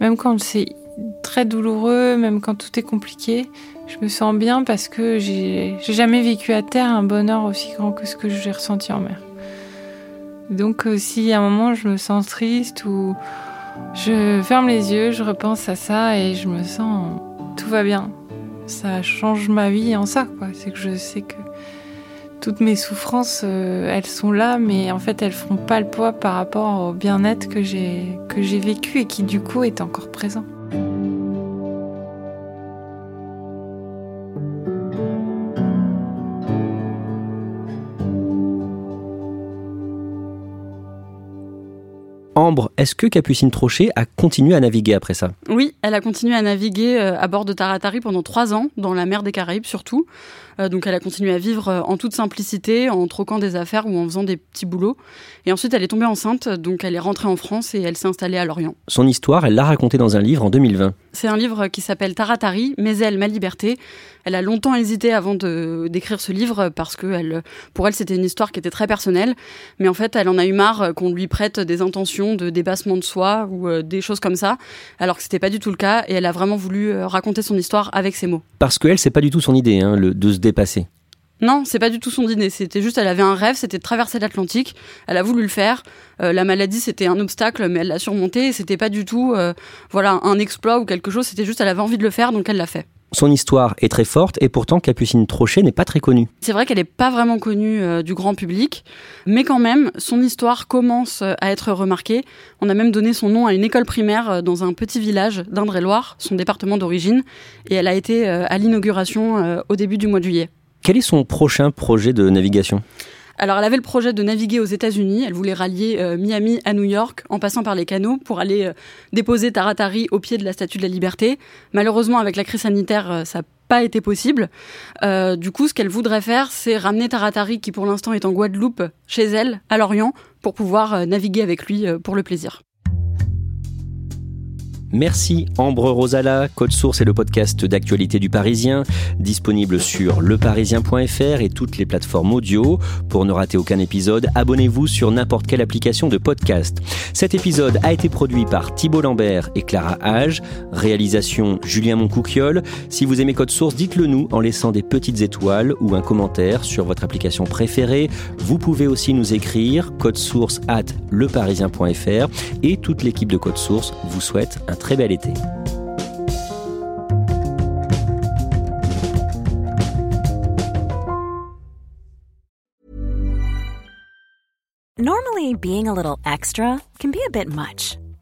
Même 0.01 0.18
quand 0.18 0.38
c'est 0.38 0.66
très 1.23 1.47
douloureux, 1.47 2.18
même 2.18 2.42
quand 2.42 2.55
tout 2.57 2.79
est 2.79 2.83
compliqué, 2.83 3.49
je 3.87 3.97
me 4.03 4.09
sens 4.09 4.35
bien 4.35 4.64
parce 4.64 4.88
que 4.88 5.18
j'ai 5.18 5.79
jamais 5.81 6.21
vécu 6.21 6.53
à 6.53 6.61
terre 6.61 6.90
un 6.90 7.05
bonheur 7.05 7.44
aussi 7.44 7.73
grand 7.73 7.92
que 7.92 8.05
ce 8.05 8.16
que 8.16 8.29
j'ai 8.29 8.53
ressenti 8.53 8.92
en 8.92 9.01
mer. 9.01 9.18
Donc 10.51 10.87
euh, 10.87 10.97
si 10.97 11.33
à 11.33 11.41
un 11.41 11.49
moment 11.49 11.75
je 11.75 11.89
me 11.89 11.97
sens 11.97 12.27
triste 12.27 12.85
ou 12.85 13.15
je 13.95 14.41
ferme 14.43 14.69
les 14.69 14.93
yeux, 14.93 15.11
je 15.11 15.23
repense 15.23 15.69
à 15.69 15.77
ça 15.77 16.19
et 16.19 16.35
je 16.35 16.49
me 16.49 16.63
sens 16.63 17.21
tout 17.57 17.69
va 17.69 17.83
bien. 17.83 18.11
Ça 18.67 19.03
change 19.03 19.49
ma 19.49 19.71
vie 19.71 19.97
en 19.97 20.07
ça. 20.07 20.27
C'est 20.53 20.71
que 20.71 20.79
je 20.79 20.95
sais 20.97 21.23
que 21.23 21.35
toutes 22.41 22.61
mes 22.61 22.77
souffrances, 22.77 23.43
euh, 23.45 23.91
elles 23.91 24.07
sont 24.07 24.31
là, 24.31 24.59
mais 24.59 24.93
en 24.93 24.99
fait, 24.99 25.23
elles 25.23 25.33
font 25.33 25.57
pas 25.57 25.81
le 25.81 25.87
poids 25.87 26.13
par 26.13 26.35
rapport 26.35 26.89
au 26.89 26.93
bien-être 26.93 27.49
que 27.49 27.63
j'ai 27.63 28.19
que 28.29 28.43
j'ai 28.43 28.61
vécu 28.61 29.01
et 29.01 29.05
qui 29.07 29.23
du 29.23 29.41
coup 29.41 29.65
est 29.65 29.81
encore 29.81 30.11
présent. 30.11 30.45
Ambre, 42.38 42.70
est-ce 42.77 42.94
que 42.94 43.09
Capucine 43.09 43.51
Trochet 43.51 43.88
a 43.96 44.07
continué 44.07 44.55
à 44.55 44.61
naviguer 44.61 44.94
après 44.94 45.12
ça? 45.12 45.33
Oui, 45.48 45.74
elle 45.83 45.94
a 45.94 46.01
continué 46.01 46.37
à 46.37 46.42
naviguer 46.42 46.96
euh, 46.96 47.18
à 47.18 47.27
bord 47.27 47.44
de 47.44 47.53
Taratari 47.53 47.98
pendant 47.98 48.22
trois 48.22 48.55
ans, 48.55 48.68
dans 48.77 48.94
la 48.94 49.07
mer 49.07 49.24
des 49.24 49.33
Caraïbes 49.33 49.66
surtout. 49.66 50.07
Euh, 50.61 50.68
donc 50.68 50.87
elle 50.87 50.94
a 50.94 51.01
continué 51.01 51.33
à 51.33 51.38
vivre 51.38 51.68
euh, 51.68 51.81
en 51.83 51.96
toute 51.96 52.14
simplicité, 52.14 52.90
en 52.90 53.07
troquant 53.09 53.38
des 53.38 53.57
affaires 53.57 53.87
ou 53.87 53.98
en 53.98 54.05
faisant 54.05 54.22
des 54.22 54.37
petits 54.37 54.66
boulots. 54.66 54.96
Et 55.46 55.53
ensuite, 55.53 55.74
elle 55.74 55.83
est 55.83 55.88
tombée 55.88 56.07
enceinte, 56.07 56.48
donc 56.48 56.85
elle 56.85 56.94
est 56.94 57.01
rentrée 57.01 57.29
en 57.29 57.37
France 57.37 57.74
et 57.74 57.81
elle 57.81 57.96
s'est 57.96 58.09
installée 58.09 58.38
à 58.38 58.44
Lorient. 58.44 58.74
Son 58.87 59.07
histoire, 59.07 59.44
elle 59.44 59.55
l'a 59.55 59.64
racontée 59.64 59.98
dans 59.98 60.16
un 60.16 60.20
livre 60.20 60.44
en 60.44 60.51
2020. 60.51 60.94
C'est 61.12 61.29
un 61.29 61.37
livre 61.37 61.66
qui 61.66 61.81
s'appelle 61.81 62.14
Taratari, 62.14 62.74
Mes 62.79 63.03
ailes, 63.03 63.18
ma 63.18 63.27
liberté. 63.27 63.79
Elle 64.24 64.35
a 64.35 64.42
longtemps 64.42 64.74
hésité 64.74 65.12
avant 65.12 65.35
d'écrire 65.35 66.20
ce 66.20 66.33
livre 66.33 66.68
parce 66.68 66.96
que 66.96 67.07
elle, 67.07 67.42
pour 67.72 67.88
elle, 67.88 67.94
c'était 67.94 68.14
une 68.14 68.24
histoire 68.24 68.53
qui 68.53 68.59
était 68.59 68.70
très 68.70 68.87
personnelle. 68.87 69.35
Mais 69.79 69.88
en 69.88 69.94
fait, 69.94 70.16
elle 70.16 70.29
en 70.29 70.37
a 70.37 70.44
eu 70.44 70.53
marre 70.53 70.92
qu'on 70.94 71.11
lui 71.11 71.29
prête 71.29 71.61
des 71.61 71.81
intentions 71.81 72.28
de 72.35 72.51
débassement 72.51 72.97
de 72.97 73.05
soi 73.05 73.49
ou 73.51 73.69
euh, 73.69 73.83
des 73.83 74.01
choses 74.01 74.21
comme 74.21 74.37
ça, 74.37 74.59
alors 74.99 75.17
que 75.17 75.23
c'était 75.23 75.38
pas 75.38 75.51
du 75.51 75.59
tout 75.59 75.71
le 75.71 75.77
cas. 75.77 76.05
Et 76.09 76.14
elle 76.14 76.27
a 76.27 76.33
vraiment 76.33 76.57
voulu 76.57 76.93
raconter 77.03 77.43
son 77.43 77.57
histoire 77.57 77.91
avec 77.93 78.17
ses 78.17 78.27
mots. 78.27 78.43
Parce 78.59 78.79
qu'elle, 78.79 78.99
c'est 78.99 79.11
pas 79.11 79.21
du 79.21 79.31
tout 79.31 79.41
son 79.41 79.55
idée, 79.55 79.81
hein, 79.81 79.97
le, 79.97 80.14
de 80.14 80.33
se 80.33 80.38
dépasser. 80.38 80.87
Non, 81.41 81.62
c'est 81.64 81.79
pas 81.79 81.91
du 81.91 82.01
tout 82.01 82.11
son 82.11 82.25
dîner. 82.25 82.51
C'était 82.51 82.83
juste, 82.83 82.99
elle 82.99 83.07
avait 83.07 83.23
un 83.23 83.35
rêve, 83.35 83.55
c'était 83.55 83.79
de 83.79 83.83
traverser 83.83 84.19
l'Atlantique. 84.19 84.75
Elle 85.07 85.17
a 85.17 85.23
voulu 85.23 85.43
le 85.43 85.49
faire. 85.49 85.85
Euh, 86.21 86.33
la 86.33 86.45
maladie, 86.45 86.81
c'était 86.81 87.07
un 87.07 87.19
obstacle, 87.21 87.69
mais 87.69 87.81
elle 87.81 87.88
l'a 87.88 88.01
surmonté. 88.01 88.53
C'était 88.53 88.77
pas 88.77 88.88
du 88.88 89.05
tout, 89.05 89.35
euh, 89.37 89.55
voilà, 89.91 90.19
un 90.25 90.38
exploit 90.38 90.81
ou 90.81 90.85
quelque 90.85 91.11
chose. 91.11 91.27
C'était 91.27 91.45
juste, 91.45 91.61
elle 91.61 91.69
avait 91.69 91.81
envie 91.81 91.99
de 91.99 92.03
le 92.03 92.11
faire, 92.11 92.33
donc 92.33 92.49
elle 92.49 92.57
l'a 92.57 92.67
fait. 92.67 92.87
Son 93.12 93.31
histoire 93.31 93.75
est 93.79 93.88
très 93.88 94.05
forte 94.05 94.37
et 94.42 94.49
pourtant 94.49 94.81
Capucine 94.81 95.27
Trochet 95.27 95.62
n'est 95.62 95.73
pas 95.73 95.87
très 95.87 96.01
connue. 96.01 96.29
C'est 96.40 96.53
vrai 96.53 96.66
qu'elle 96.66 96.77
n'est 96.77 96.85
pas 96.85 97.11
vraiment 97.11 97.38
connue 97.38 97.81
euh, 97.81 98.03
du 98.03 98.14
grand 98.14 98.35
public, 98.35 98.85
mais 99.25 99.44
quand 99.44 99.59
même, 99.59 99.90
son 99.97 100.21
histoire 100.21 100.68
commence 100.68 101.23
à 101.23 101.51
être 101.51 101.73
remarquée. 101.73 102.23
On 102.61 102.68
a 102.68 102.75
même 102.75 102.90
donné 102.90 103.12
son 103.14 103.31
nom 103.31 103.47
à 103.47 103.55
une 103.55 103.64
école 103.64 103.87
primaire 103.87 104.42
dans 104.42 104.62
un 104.62 104.75
petit 104.75 105.01
village 105.01 105.42
d'Indre-et-Loire, 105.51 106.16
son 106.18 106.35
département 106.35 106.77
d'origine, 106.77 107.23
et 107.71 107.77
elle 107.77 107.88
a 107.88 107.94
été 107.94 108.29
à 108.29 108.59
l'inauguration 108.59 109.62
au 109.68 109.77
début 109.77 109.99
du 109.99 110.07
mois 110.07 110.18
de 110.18 110.25
juillet. 110.25 110.51
Quel 110.83 110.97
est 110.97 111.03
son 111.03 111.25
prochain 111.25 111.71
projet 111.71 112.12
de 112.12 112.29
navigation? 112.29 112.83
Alors 113.40 113.59
elle 113.59 113.64
avait 113.64 113.77
le 113.77 113.83
projet 113.83 114.12
de 114.12 114.22
naviguer 114.24 114.59
aux 114.59 114.64
États-Unis, 114.64 115.22
elle 115.24 115.33
voulait 115.33 115.55
rallier 115.55 115.98
euh, 116.01 116.16
Miami 116.16 116.59
à 116.64 116.72
New 116.72 116.83
York 116.83 117.22
en 117.29 117.38
passant 117.38 117.62
par 117.62 117.77
les 117.77 117.85
canaux 117.85 118.18
pour 118.24 118.40
aller 118.40 118.64
euh, 118.64 118.72
déposer 119.12 119.53
Taratari 119.53 120.09
au 120.11 120.18
pied 120.18 120.38
de 120.38 120.44
la 120.44 120.53
Statue 120.53 120.79
de 120.79 120.83
la 120.83 120.88
Liberté. 120.88 121.38
Malheureusement 121.72 122.18
avec 122.18 122.35
la 122.35 122.42
crise 122.42 122.62
sanitaire, 122.62 123.12
euh, 123.12 123.24
ça 123.24 123.38
n'a 123.38 123.44
pas 123.68 123.85
été 123.85 124.01
possible. 124.01 124.48
Du 125.03 125.51
coup, 125.53 125.68
ce 125.68 125.74
qu'elle 125.74 125.90
voudrait 125.90 126.22
faire, 126.22 126.51
c'est 126.51 126.79
ramener 126.79 127.07
Taratari 127.11 127.61
qui 127.61 127.70
pour 127.70 127.85
l'instant 127.85 128.14
est 128.14 128.24
en 128.24 128.33
Guadeloupe 128.33 128.83
chez 129.07 129.24
elle, 129.24 129.61
à 129.68 129.77
Lorient, 129.77 130.14
pour 130.40 130.55
pouvoir 130.55 131.07
naviguer 131.07 131.42
avec 131.42 131.66
lui 131.66 131.85
pour 132.03 132.16
le 132.16 132.22
plaisir. 132.22 132.62
Merci 134.92 135.46
Ambre 135.59 135.90
Rosala. 135.90 136.48
Code 136.55 136.72
Source 136.72 137.01
est 137.01 137.05
le 137.05 137.12
podcast 137.12 137.64
d'actualité 137.64 138.18
du 138.18 138.31
Parisien, 138.31 138.85
disponible 139.18 139.81
sur 139.81 140.22
leparisien.fr 140.22 141.40
et 141.40 141.51
toutes 141.51 141.77
les 141.77 141.85
plateformes 141.85 142.33
audio. 142.33 142.79
Pour 143.09 143.27
ne 143.27 143.33
rater 143.33 143.59
aucun 143.59 143.79
épisode, 143.79 144.29
abonnez-vous 144.35 144.87
sur 144.87 145.11
n'importe 145.11 145.46
quelle 145.46 145.61
application 145.61 146.09
de 146.09 146.16
podcast. 146.16 146.79
Cet 147.12 147.35
épisode 147.35 147.79
a 147.83 147.92
été 147.92 148.09
produit 148.09 148.46
par 148.46 148.74
Thibault 148.74 149.03
Lambert 149.03 149.51
et 149.55 149.62
Clara 149.62 149.98
Hage. 150.01 150.42
Réalisation 150.72 151.59
Julien 151.64 151.96
Moncouquiole. 151.96 152.62
Si 152.88 153.05
vous 153.05 153.20
aimez 153.20 153.35
Code 153.35 153.51
Source, 153.51 153.74
dites-le 153.74 154.07
nous 154.07 154.29
en 154.33 154.40
laissant 154.40 154.72
des 154.72 154.83
petites 154.83 155.20
étoiles 155.20 155.74
ou 155.81 155.94
un 155.96 156.03
commentaire 156.03 156.64
sur 156.64 156.87
votre 156.87 157.05
application 157.05 157.44
préférée. 157.44 158.09
Vous 158.38 158.57
pouvez 158.57 158.87
aussi 158.87 159.12
nous 159.12 159.35
écrire 159.35 159.92
code 159.98 160.16
source 160.16 160.61
at 160.68 160.85
leparisien.fr 161.11 162.29
et 162.62 162.77
toute 162.77 163.03
l'équipe 163.03 163.31
de 163.31 163.37
Code 163.37 163.59
Source 163.59 163.92
vous 164.09 164.20
souhaite 164.20 164.59
un 164.68 164.78
très 164.79 164.97
bel 164.97 165.12
été. 165.12 165.35
Normally, 175.01 175.55
being 175.55 175.87
a 175.87 175.93
little 175.93 176.19
extra 176.25 176.83
can 176.99 177.12
be 177.12 177.23
a 177.25 177.31
bit 177.31 177.47
much, 177.49 177.97